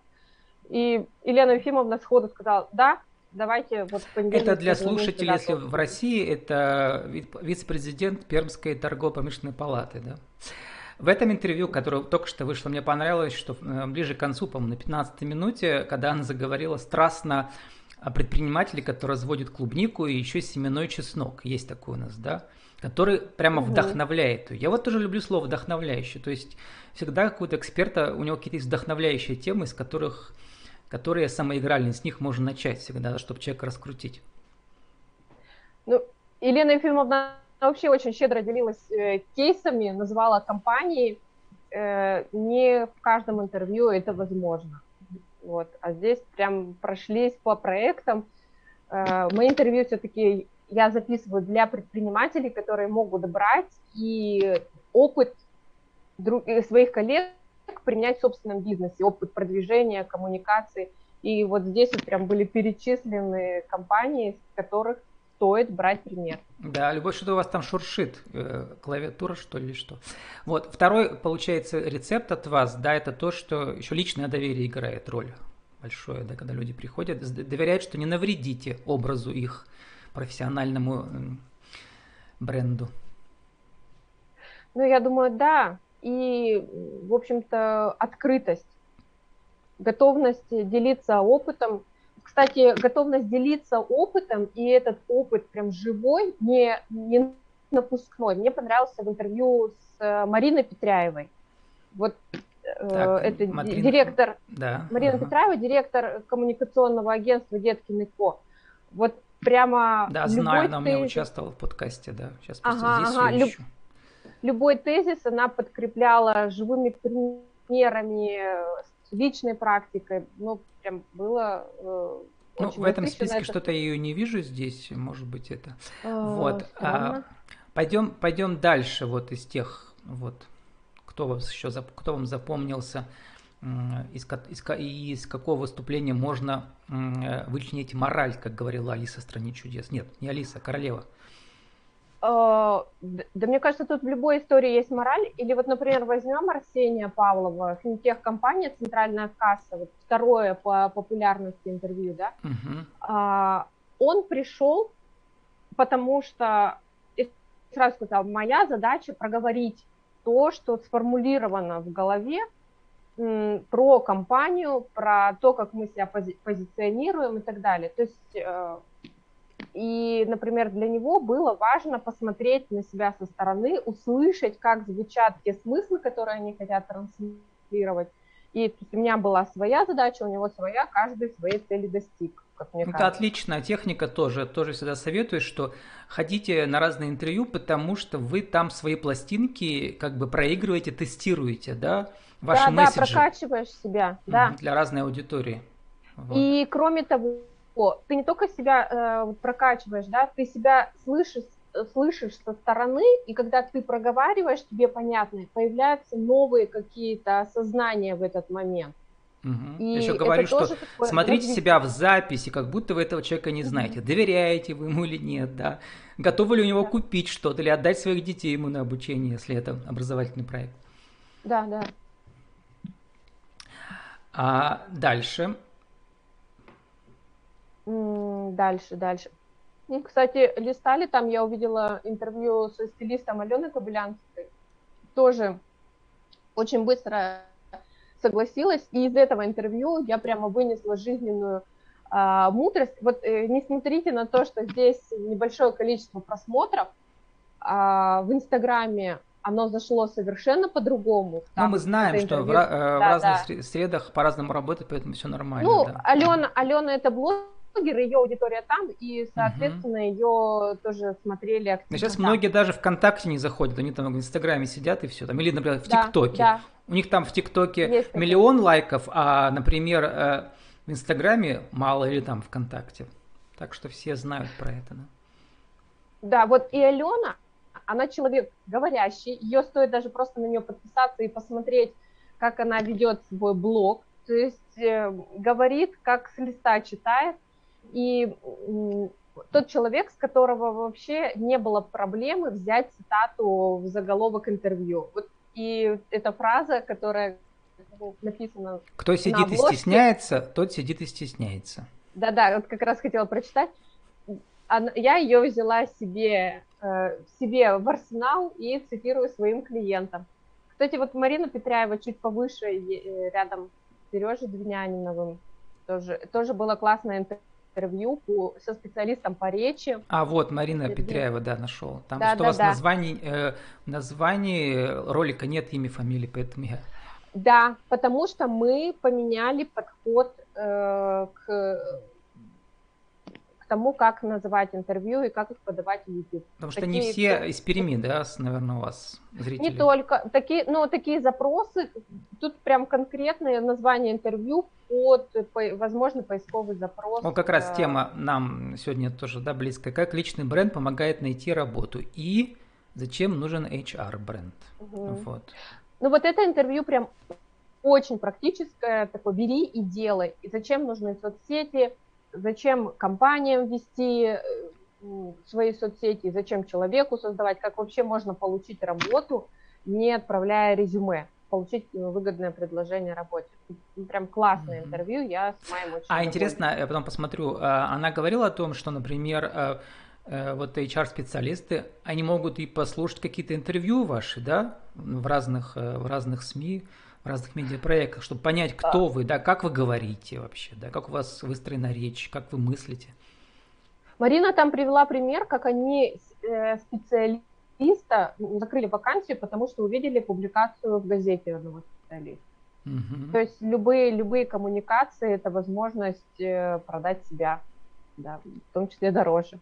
И 0.70 1.06
Елена 1.24 1.52
Ефимовна 1.52 1.98
сходу 1.98 2.28
сказала, 2.30 2.70
да, 2.72 3.00
давайте 3.32 3.86
вот 3.86 4.04
Это 4.16 4.56
для 4.56 4.76
слушателей, 4.76 5.34
если 5.34 5.54
в 5.54 5.74
России, 5.74 6.26
это 6.26 7.06
вице-президент 7.08 8.26
Пермской 8.26 8.76
торгово-промышленной 8.76 9.54
палаты, 9.54 10.00
да? 10.00 10.16
В 11.00 11.08
этом 11.08 11.32
интервью, 11.32 11.68
которое 11.68 12.04
только 12.04 12.28
что 12.28 12.46
вышло, 12.46 12.70
мне 12.70 12.82
понравилось, 12.82 13.34
что 13.34 13.58
э, 13.60 13.88
ближе 13.88 14.14
к 14.14 14.20
концу, 14.20 14.48
по-моему, 14.48 14.76
на 14.76 14.78
15 14.78 15.22
минуте, 15.22 15.84
когда 15.84 16.12
она 16.12 16.24
заговорила 16.24 16.78
страстно 16.78 17.52
о 18.00 18.12
предпринимателе, 18.12 18.84
который 18.84 19.12
разводит 19.12 19.50
клубнику 19.50 20.06
и 20.06 20.16
еще 20.16 20.40
семенной 20.40 20.88
чеснок. 20.88 21.44
Есть 21.44 21.68
такой 21.68 21.96
у 21.96 21.98
нас, 22.00 22.16
да? 22.16 22.46
Который 22.84 23.22
прямо 23.22 23.62
угу. 23.62 23.72
вдохновляет. 23.72 24.52
Я 24.52 24.70
вот 24.70 24.84
тоже 24.84 25.00
люблю 25.00 25.22
слово 25.22 25.46
вдохновляющий. 25.46 26.20
То 26.20 26.30
есть 26.30 26.58
всегда 26.94 27.30
какого-то 27.30 27.56
эксперта, 27.56 28.14
у 28.14 28.26
него 28.26 28.36
какие-то 28.36 28.58
есть 28.58 28.68
вдохновляющие 28.68 29.38
темы, 29.38 29.64
из 29.64 29.74
которых, 29.74 30.34
которые 30.90 31.30
самоигральные, 31.30 31.94
с 31.94 32.04
них 32.04 32.20
можно 32.20 32.44
начать 32.44 32.80
всегда, 32.80 33.18
чтобы 33.20 33.40
человека 33.40 33.68
раскрутить. 33.68 34.22
Ну, 35.86 36.04
Елена 36.42 36.72
Ефимовна 36.72 37.36
вообще 37.62 37.90
очень 37.90 38.12
щедро 38.12 38.42
делилась 38.42 38.92
э, 38.92 39.20
кейсами, 39.38 39.92
называла 39.92 40.42
компании. 40.42 41.18
Э, 41.72 42.26
не 42.34 42.86
в 42.86 43.00
каждом 43.00 43.42
интервью 43.42 43.92
это 43.92 44.12
возможно. 44.12 44.82
Вот. 45.42 45.70
А 45.80 45.94
здесь 45.94 46.20
прям 46.36 46.74
прошлись 46.82 47.34
по 47.44 47.56
проектам. 47.56 48.26
Э, 48.90 49.30
мои 49.32 49.48
интервью 49.48 49.86
все-таки 49.86 50.48
я 50.74 50.90
записываю 50.90 51.42
для 51.42 51.68
предпринимателей, 51.68 52.50
которые 52.50 52.88
могут 52.88 53.30
брать 53.30 53.70
и 53.96 54.62
опыт 54.92 55.34
друг, 56.18 56.48
э, 56.48 56.64
своих 56.64 56.92
коллег 56.92 57.30
применять 57.86 58.18
в 58.18 58.22
собственном 58.22 58.62
бизнесе, 58.62 59.04
опыт 59.04 59.34
продвижения, 59.34 60.04
коммуникации. 60.04 60.90
И 61.22 61.44
вот 61.44 61.64
здесь 61.64 61.90
вот 61.92 62.04
прям 62.04 62.26
были 62.26 62.44
перечислены 62.44 63.64
компании, 63.70 64.38
с 64.52 64.56
которых 64.56 64.98
стоит 65.36 65.72
брать 65.72 66.02
пример. 66.02 66.40
Да, 66.60 66.94
любовь, 66.94 67.16
что-то 67.16 67.34
у 67.34 67.36
вас 67.36 67.48
там 67.48 67.62
шуршит, 67.62 68.22
э, 68.34 68.76
клавиатура 68.82 69.36
что 69.36 69.58
ли, 69.58 69.74
что. 69.74 69.98
Вот, 70.46 70.70
второй, 70.72 71.16
получается, 71.16 71.80
рецепт 71.80 72.32
от 72.32 72.48
вас, 72.48 72.76
да, 72.76 72.94
это 72.94 73.12
то, 73.12 73.32
что 73.32 73.72
еще 73.72 73.96
личное 73.96 74.28
доверие 74.28 74.68
играет 74.68 75.10
роль 75.10 75.34
большое, 75.84 76.24
да, 76.24 76.36
когда 76.36 76.54
люди 76.54 76.72
приходят, 76.72 77.20
доверяют, 77.20 77.84
что 77.84 77.98
не 77.98 78.06
навредите 78.06 78.80
образу 78.86 79.32
их 79.32 79.68
профессиональному 80.14 81.06
бренду. 82.40 82.88
Ну, 84.76 84.84
я 84.84 85.00
думаю, 85.00 85.32
да. 85.32 85.78
И, 86.02 86.68
в 87.04 87.14
общем-то, 87.14 87.92
открытость, 87.92 88.66
готовность 89.80 90.44
делиться 90.50 91.22
опытом, 91.22 91.84
кстати, 92.24 92.80
готовность 92.80 93.30
делиться 93.30 93.80
опытом, 93.80 94.50
и 94.56 94.68
этот 94.68 94.98
опыт 95.08 95.48
прям 95.50 95.72
живой, 95.72 96.36
не, 96.40 96.80
не 96.90 97.34
напускной. 97.70 98.36
Мне 98.36 98.50
понравился 98.50 99.04
в 99.04 99.10
интервью 99.10 99.70
с 99.70 100.02
э, 100.02 100.26
Мариной 100.26 100.64
Петряевой. 100.64 101.30
Вот 101.96 102.16
э, 102.32 102.88
так, 102.88 103.24
это 103.24 103.46
Матрина, 103.48 103.82
директор, 103.82 104.38
да, 104.48 104.88
Марина 104.90 105.16
ага. 105.16 105.26
Петраева, 105.26 105.58
директор 105.58 106.22
коммуникационного 106.28 107.14
агентства 107.14 107.60
Деткин 107.60 108.08
Ко. 108.18 108.40
Вот 108.92 109.16
прямо... 109.44 110.08
Да, 110.12 110.28
знаю, 110.28 110.66
она 110.66 110.78
у 110.78 110.82
меня 110.82 111.00
участвовала 111.00 111.52
в 111.52 111.58
подкасте, 111.58 112.12
да. 112.12 112.32
Сейчас 112.42 112.60
просто 112.60 112.86
ага, 112.86 113.06
здесь 113.06 113.18
ага. 113.18 113.32
Люб... 113.32 113.50
Любой 114.42 114.78
тезис 114.78 115.26
она 115.26 115.48
подкрепляла 115.48 116.50
живыми 116.50 116.90
примерами, 117.68 118.40
личной 119.12 119.56
практикой. 119.56 120.26
Ну, 120.38 120.60
прям 120.82 121.04
было 121.14 121.68
э, 121.80 122.20
ну, 122.60 122.70
в 122.70 122.84
этом 122.84 123.08
списке 123.08 123.38
это... 123.38 123.46
что-то 123.46 123.72
я 123.72 123.78
ее 123.78 123.98
не 123.98 124.14
вижу 124.14 124.42
здесь, 124.42 124.92
может 124.92 125.26
быть, 125.26 125.50
это. 125.50 125.76
Э, 126.04 126.14
вот. 126.14 126.66
А, 126.80 127.24
пойдем, 127.74 128.12
пойдем 128.12 128.60
дальше, 128.60 129.06
вот 129.06 129.32
из 129.32 129.46
тех, 129.46 129.94
вот, 130.04 130.48
кто 131.06 131.28
вас 131.28 131.52
еще, 131.52 131.72
кто 131.72 132.14
вам 132.14 132.26
запомнился, 132.26 133.08
из, 134.14 134.28
из, 134.50 134.70
из 134.70 135.28
какого 135.28 135.60
выступления 135.62 136.14
можно 136.14 136.66
вычленить 137.48 137.94
мораль, 137.94 138.36
как 138.36 138.56
говорила 138.56 138.94
Алиса 138.94 139.20
в 139.20 139.24
«Стране 139.24 139.52
чудес». 139.52 139.92
Нет, 139.92 140.06
не 140.22 140.30
Алиса, 140.30 140.60
Королева. 140.60 141.06
А, 142.26 142.86
да 143.02 143.48
мне 143.48 143.60
кажется, 143.60 143.86
тут 143.86 144.02
в 144.02 144.08
любой 144.08 144.38
истории 144.38 144.72
есть 144.72 144.90
мораль. 144.90 145.34
Или 145.36 145.54
вот, 145.54 145.68
например, 145.68 146.06
возьмем 146.06 146.50
Арсения 146.50 147.10
Павлова, 147.10 147.76
финтех-компания 147.84 148.74
«Центральная 148.80 149.30
касса», 149.38 149.76
вот 149.76 149.90
второе 150.06 150.54
по 150.54 150.88
популярности 150.88 151.60
интервью, 151.66 152.14
да, 152.14 152.34
угу. 152.42 153.66
он 154.00 154.24
пришел, 154.24 154.90
потому 155.76 156.22
что, 156.22 156.78
сразу 157.74 157.96
сказал, 157.96 158.24
моя 158.24 158.68
задача 158.68 159.14
проговорить 159.14 159.86
то, 160.24 160.52
что 160.52 160.78
сформулировано 160.78 161.82
в 161.82 161.92
голове, 161.92 162.40
про 163.16 164.00
компанию, 164.00 164.88
про 164.94 165.38
то, 165.40 165.54
как 165.54 165.74
мы 165.74 165.88
себя 165.88 166.06
пози 166.06 166.36
позиционируем 166.44 167.38
и 167.38 167.42
так 167.42 167.62
далее. 167.62 167.90
То 167.90 168.02
есть 168.02 168.36
э, 168.36 168.78
и, 169.74 170.26
например, 170.28 170.70
для 170.70 170.88
него 170.88 171.20
было 171.20 171.56
важно 171.56 172.00
посмотреть 172.00 172.70
на 172.72 172.84
себя 172.84 173.14
со 173.20 173.26
стороны, 173.26 173.80
услышать, 173.80 174.60
как 174.60 174.86
звучат 174.88 175.36
те 175.44 175.54
смыслы, 175.54 176.00
которые 176.00 176.36
они 176.36 176.54
хотят 176.54 176.88
транслировать. 176.88 178.10
И 178.54 178.74
у 178.92 178.98
меня 178.98 179.18
была 179.18 179.46
своя 179.48 179.86
задача, 179.86 180.24
у 180.24 180.32
него 180.32 180.48
своя, 180.50 180.86
каждый 180.86 181.30
своей 181.40 181.58
цели 181.58 181.88
достиг. 181.88 182.44
Как 182.56 182.72
мне 182.74 182.84
Это 182.84 182.92
кажется. 182.92 183.18
отличная 183.18 183.62
техника 183.62 184.08
тоже. 184.08 184.46
Тоже 184.46 184.74
всегда 184.74 184.96
советую, 184.96 185.42
что 185.42 185.74
ходите 186.08 186.68
на 186.68 186.80
разные 186.80 187.10
интервью, 187.10 187.46
потому 187.46 187.96
что 187.96 188.20
вы 188.20 188.42
там 188.42 188.70
свои 188.70 188.96
пластинки 188.96 189.92
как 189.92 190.20
бы 190.20 190.28
проигрываете, 190.28 190.92
тестируете, 190.92 191.74
да? 191.74 192.12
Ваши 192.44 192.66
да, 192.66 192.72
месседжи. 192.72 193.00
да, 193.00 193.06
прокачиваешь 193.06 193.70
себя, 193.70 194.18
да. 194.28 194.56
Для 194.60 194.76
разной 194.76 195.04
аудитории. 195.04 195.62
Вот. 196.18 196.38
И 196.38 196.68
кроме 196.70 197.04
того, 197.04 197.40
ты 198.08 198.16
не 198.16 198.24
только 198.24 198.48
себя 198.50 198.88
э, 198.90 199.34
прокачиваешь, 199.42 200.06
да, 200.06 200.30
ты 200.36 200.46
себя 200.46 200.92
слышишь, 201.06 201.46
слышишь 201.94 202.38
со 202.46 202.54
стороны, 202.54 203.04
и 203.28 203.34
когда 203.34 203.62
ты 203.62 203.82
проговариваешь, 203.82 204.60
тебе 204.70 204.88
понятно, 204.90 205.46
появляются 205.54 206.18
новые 206.18 206.68
какие-то 206.68 207.40
осознания 207.40 208.16
в 208.16 208.22
этот 208.22 208.50
момент. 208.50 208.94
Угу. 209.46 209.80
И 209.80 209.86
Я 209.94 210.00
еще 210.00 210.14
говорю, 210.14 210.46
что 210.46 210.68
смотрите 211.00 211.48
себя 211.48 211.80
в 211.80 211.86
записи, 211.86 212.50
как 212.50 212.70
будто 212.70 212.94
вы 212.94 213.04
этого 213.04 213.22
человека 213.22 213.52
не 213.52 213.64
знаете. 213.64 214.00
Угу. 214.00 214.08
Доверяете 214.08 214.74
вы 214.74 214.88
ему 214.88 215.06
или 215.06 215.18
нет, 215.18 215.56
да? 215.56 215.80
Готовы 216.18 216.58
ли 216.58 216.64
у 216.64 216.66
него 216.66 216.84
да. 216.84 216.90
купить 216.90 217.30
что-то 217.30 217.62
или 217.62 217.70
отдать 217.70 218.00
своих 218.00 218.24
детей 218.24 218.52
ему 218.52 218.68
на 218.68 218.82
обучение, 218.82 219.32
если 219.32 219.56
это 219.56 219.80
образовательный 219.88 220.46
проект? 220.46 220.74
Да, 221.44 221.64
да. 221.64 221.84
А 224.34 224.82
дальше 224.90 225.56
Дальше, 227.86 228.96
дальше. 228.96 229.30
И, 229.90 230.02
кстати, 230.02 230.52
листали, 230.58 231.06
там 231.06 231.28
я 231.28 231.44
увидела 231.44 232.00
интервью 232.04 232.70
со 232.70 232.88
стилистом 232.88 233.42
Алены 233.42 233.70
Кобылянской. 233.70 234.48
Тоже 235.14 235.60
очень 236.56 236.86
быстро 236.86 237.42
согласилась. 238.22 238.88
И 238.92 239.08
из 239.08 239.16
этого 239.16 239.46
интервью 239.46 240.04
я 240.06 240.18
прямо 240.18 240.48
вынесла 240.48 240.96
жизненную 240.96 241.64
а, 242.10 242.52
мудрость. 242.52 242.96
Вот 243.02 243.20
э, 243.24 243.48
не 243.48 243.62
смотрите 243.62 244.14
на 244.14 244.26
то, 244.26 244.46
что 244.46 244.64
здесь 244.64 245.02
небольшое 245.12 245.74
количество 245.74 246.22
просмотров. 246.22 246.88
А, 247.60 248.22
в 248.22 248.32
Инстаграме 248.32 249.20
оно 249.44 249.68
зашло 249.68 250.08
совершенно 250.08 250.70
по-другому. 250.70 251.44
Ну, 251.56 251.68
мы 251.68 251.78
знаем, 251.78 252.20
что 252.26 252.42
в, 252.42 252.48
да, 252.48 252.98
в 252.98 253.00
разных 253.00 253.58
да. 253.58 253.64
средах 253.64 254.12
по-разному 254.14 254.54
работает, 254.54 254.90
поэтому 254.90 255.14
все 255.14 255.28
нормально. 255.28 255.70
Ну, 255.70 255.86
да. 255.86 256.02
Алена, 256.04 256.50
Алена 256.56 256.96
это 256.96 257.12
блогер, 257.12 257.98
ее 257.98 258.18
аудитория 258.18 258.64
там, 258.68 258.88
и, 259.00 259.30
соответственно, 259.36 260.00
угу. 260.00 260.06
ее 260.06 260.78
тоже 260.82 261.16
смотрели 261.22 261.70
активно. 261.70 261.98
Сейчас 261.98 262.16
там. 262.16 262.26
многие 262.26 262.48
даже 262.48 262.72
ВКонтакте 262.72 263.30
не 263.30 263.38
заходят, 263.38 263.78
они 263.78 263.92
там 263.92 264.14
в 264.14 264.18
Инстаграме 264.18 264.66
сидят 264.66 265.04
и 265.04 265.08
все, 265.08 265.28
там, 265.28 265.40
или, 265.40 265.52
например, 265.52 265.80
в 265.80 265.88
да, 265.90 266.04
ТикТоке. 266.04 266.38
Да. 266.38 266.62
У 266.88 266.94
них 266.94 267.10
там 267.10 267.26
в 267.26 267.32
ТикТоке 267.32 268.06
миллион 268.14 268.60
лайков, 268.60 269.10
а, 269.12 269.52
например, 269.52 270.04
э, 270.04 270.44
в 270.86 270.92
Инстаграме 270.92 271.62
мало 271.72 272.10
или 272.10 272.22
там 272.22 272.42
ВКонтакте. 272.42 273.08
Так 273.58 273.74
что 273.74 273.90
все 273.90 274.16
знают 274.16 274.50
про 274.58 274.72
это. 274.72 274.96
Да, 276.22 276.40
да 276.42 276.46
вот 276.46 276.68
и 276.72 276.82
Алена, 276.82 277.36
она 277.86 278.08
человек 278.08 278.52
говорящий, 278.68 279.38
ее 279.42 279.64
стоит 279.64 279.90
даже 279.90 280.10
просто 280.10 280.40
на 280.40 280.46
нее 280.46 280.62
подписаться 280.62 281.24
и 281.24 281.28
посмотреть, 281.28 281.94
как 282.38 282.60
она 282.60 282.80
ведет 282.80 283.22
свой 283.30 283.54
блог, 283.54 284.04
то 284.26 284.34
есть 284.34 284.78
э, 284.78 285.12
говорит, 285.38 285.98
как 286.02 286.30
с 286.30 286.38
листа 286.38 286.82
читает, 286.82 287.36
и 287.92 288.36
э, 288.42 289.08
тот 289.52 289.68
человек, 289.68 290.12
с 290.12 290.16
которого 290.16 290.72
вообще 290.72 291.32
не 291.36 291.58
было 291.58 291.82
проблемы 291.82 292.52
взять 292.52 292.92
цитату 292.98 293.82
в 293.84 293.88
заголовок 293.88 294.48
интервью. 294.48 295.10
Вот, 295.14 295.28
и 295.56 295.98
эта 296.10 296.32
фраза, 296.32 296.82
которая 296.82 297.38
написана 298.22 298.82
Кто 298.96 299.16
сидит 299.16 299.38
на 299.38 299.44
обложке, 299.44 299.74
и 299.74 299.78
стесняется, 299.78 300.42
тот 300.42 300.72
сидит 300.72 301.02
и 301.02 301.06
стесняется. 301.06 301.86
Да-да, 302.16 302.56
вот 302.56 302.68
как 302.68 302.82
раз 302.82 303.00
хотела 303.00 303.26
прочитать. 303.26 303.70
Я 304.96 305.18
ее 305.18 305.42
взяла 305.42 305.86
себе 305.86 306.64
Э, 306.84 307.16
себе 307.40 307.78
в 307.78 307.88
арсенал 307.88 308.52
и 308.58 308.78
цитирую 308.90 309.30
своим 309.30 309.62
клиентам. 309.62 310.26
Кстати, 310.68 310.98
вот 310.98 311.14
Марина 311.14 311.48
Петряева 311.48 311.98
чуть 311.98 312.20
повыше, 312.20 312.66
э, 312.66 313.30
рядом 313.30 313.70
с 313.70 314.12
Сережей 314.12 314.50
Двиняниновым, 314.50 315.40
тоже, 315.88 316.20
тоже 316.34 316.54
было 316.54 316.76
классное 316.76 317.26
интервью 317.74 318.20
по, 318.26 318.56
со 318.66 318.74
специалистом 318.74 319.34
по 319.34 319.50
речи. 319.50 319.98
А 320.10 320.26
вот 320.26 320.52
Марина. 320.52 320.90
Петряева, 320.90 321.40
да, 321.40 321.56
нашел. 321.56 322.02
Там 322.10 322.20
да, 322.20 322.36
что 322.36 322.40
да, 322.40 322.44
у 322.44 322.48
вас 322.48 322.58
да. 322.58 322.68
название, 322.68 323.18
э, 323.22 323.54
названии 323.86 324.86
ролика 325.10 325.48
нет 325.48 325.74
имя, 325.74 325.90
фамилии, 325.90 326.30
поэтому 326.34 326.66
я... 326.66 326.80
Да, 327.34 327.78
потому 327.88 328.28
что 328.28 328.50
мы 328.50 328.94
поменяли 329.02 329.64
подход 329.64 330.36
э, 330.56 331.28
к 331.34 332.04
тому, 333.66 333.94
как 333.94 334.24
называть 334.24 334.70
интервью 334.74 335.24
и 335.24 335.30
как 335.30 335.52
их 335.52 335.58
подавать 335.60 336.02
в 336.06 336.12
YouTube. 336.12 336.46
Потому 336.56 336.72
что 336.72 336.82
такие... 336.82 337.04
не 337.04 337.12
все 337.12 337.48
из 337.48 337.62
Перми, 337.62 337.96
да, 337.96 338.24
наверное, 338.38 338.76
у 338.78 338.80
вас 338.80 339.22
зрители? 339.34 339.70
Не 339.70 339.78
только. 339.78 340.30
Такие, 340.32 340.66
но 340.66 340.88
такие 340.88 341.22
запросы, 341.22 341.90
тут 342.40 342.56
прям 342.60 342.86
конкретные 342.86 343.62
названия 343.62 344.12
интервью 344.12 344.66
под, 344.88 345.30
возможно, 345.54 346.24
поисковый 346.24 346.76
запрос. 346.76 347.24
Вот 347.24 347.36
как 347.36 347.50
раз 347.50 347.74
тема 347.76 348.12
нам 348.16 348.76
сегодня 348.78 349.12
тоже, 349.12 349.40
да, 349.40 349.54
близкая. 349.54 349.94
Как 349.94 350.14
личный 350.14 350.44
бренд 350.44 350.74
помогает 350.74 351.22
найти 351.22 351.54
работу 351.54 352.00
и 352.14 352.58
зачем 352.96 353.40
нужен 353.40 353.66
HR-бренд. 353.66 354.54
Угу. 354.80 355.06
Вот. 355.26 355.54
Ну 356.00 356.10
вот 356.10 356.26
это 356.26 356.44
интервью 356.46 356.84
прям 356.84 357.10
очень 357.82 358.18
практическое, 358.18 359.08
такое 359.08 359.34
бери 359.34 359.66
и 359.66 359.82
делай. 359.82 360.36
И 360.42 360.50
зачем 360.50 360.86
нужны 360.86 361.16
соцсети, 361.22 361.94
зачем 362.34 362.92
компаниям 362.98 363.68
вести 363.68 364.26
э, 364.26 364.42
свои 365.46 365.74
соцсети, 365.74 366.32
зачем 366.32 366.64
человеку 366.66 367.18
создавать, 367.18 367.60
как 367.60 367.78
вообще 367.78 368.04
можно 368.04 368.34
получить 368.34 368.84
работу, 368.84 369.48
не 369.86 370.14
отправляя 370.14 370.76
резюме, 370.76 371.28
получить 371.50 371.86
выгодное 371.94 372.52
предложение 372.52 373.14
работе. 373.14 373.48
Прям 374.08 374.28
классное 374.28 374.82
mm-hmm. 374.82 374.86
интервью, 374.86 375.28
я 375.28 375.56
с 375.62 375.70
моим 375.70 375.94
очень 375.94 376.06
А 376.08 376.14
довольна. 376.14 376.28
интересно, 376.28 376.76
я 376.78 376.88
потом 376.88 377.04
посмотрю, 377.04 377.58
а, 377.60 377.94
она 377.94 378.12
говорила 378.12 378.48
о 378.48 378.52
том, 378.52 378.74
что, 378.74 378.92
например, 378.92 379.52
э, 379.54 379.80
э, 380.26 380.54
вот 380.56 380.78
HR-специалисты, 380.78 381.86
они 382.04 382.24
могут 382.24 382.60
и 382.60 382.66
послушать 382.66 383.20
какие-то 383.20 383.54
интервью 383.54 384.04
ваши, 384.06 384.42
да, 384.42 384.80
в 384.96 385.28
разных, 385.28 385.76
в 385.76 386.08
разных 386.08 386.44
СМИ, 386.44 386.84
в 387.24 387.28
разных 387.28 387.56
медиапроектах, 387.56 388.22
чтобы 388.22 388.42
понять, 388.42 388.76
кто 388.76 389.08
вы, 389.08 389.24
да, 389.24 389.40
как 389.40 389.64
вы 389.64 389.70
говорите 389.70 390.40
вообще, 390.40 390.74
да, 390.76 390.90
как 390.90 391.10
у 391.10 391.12
вас 391.12 391.42
выстроена 391.42 391.92
речь, 391.92 392.30
как 392.30 392.52
вы 392.52 392.58
мыслите. 392.58 393.08
Марина 394.20 394.54
там 394.54 394.72
привела 394.72 395.06
пример, 395.06 395.46
как 395.46 395.66
они 395.66 396.18
э, 396.44 396.78
специалиста 396.78 398.36
закрыли 398.38 398.86
вакансию, 398.86 399.38
потому 399.38 399.68
что 399.68 399.84
увидели 399.84 400.20
публикацию 400.20 401.00
в 401.00 401.08
газете 401.08 401.56
одного 401.56 401.82
специалиста. 401.82 402.44
Угу. 402.86 403.32
То 403.32 403.40
есть 403.40 403.62
любые, 403.62 404.12
любые 404.12 404.46
коммуникации– 404.46 405.32
это 405.34 405.50
возможность 405.50 406.40
э, 406.40 406.80
продать 406.80 407.26
себя, 407.28 407.62
да, 408.18 408.40
в 408.44 408.74
том 408.74 408.90
числе 408.90 409.12
дороже. 409.12 409.60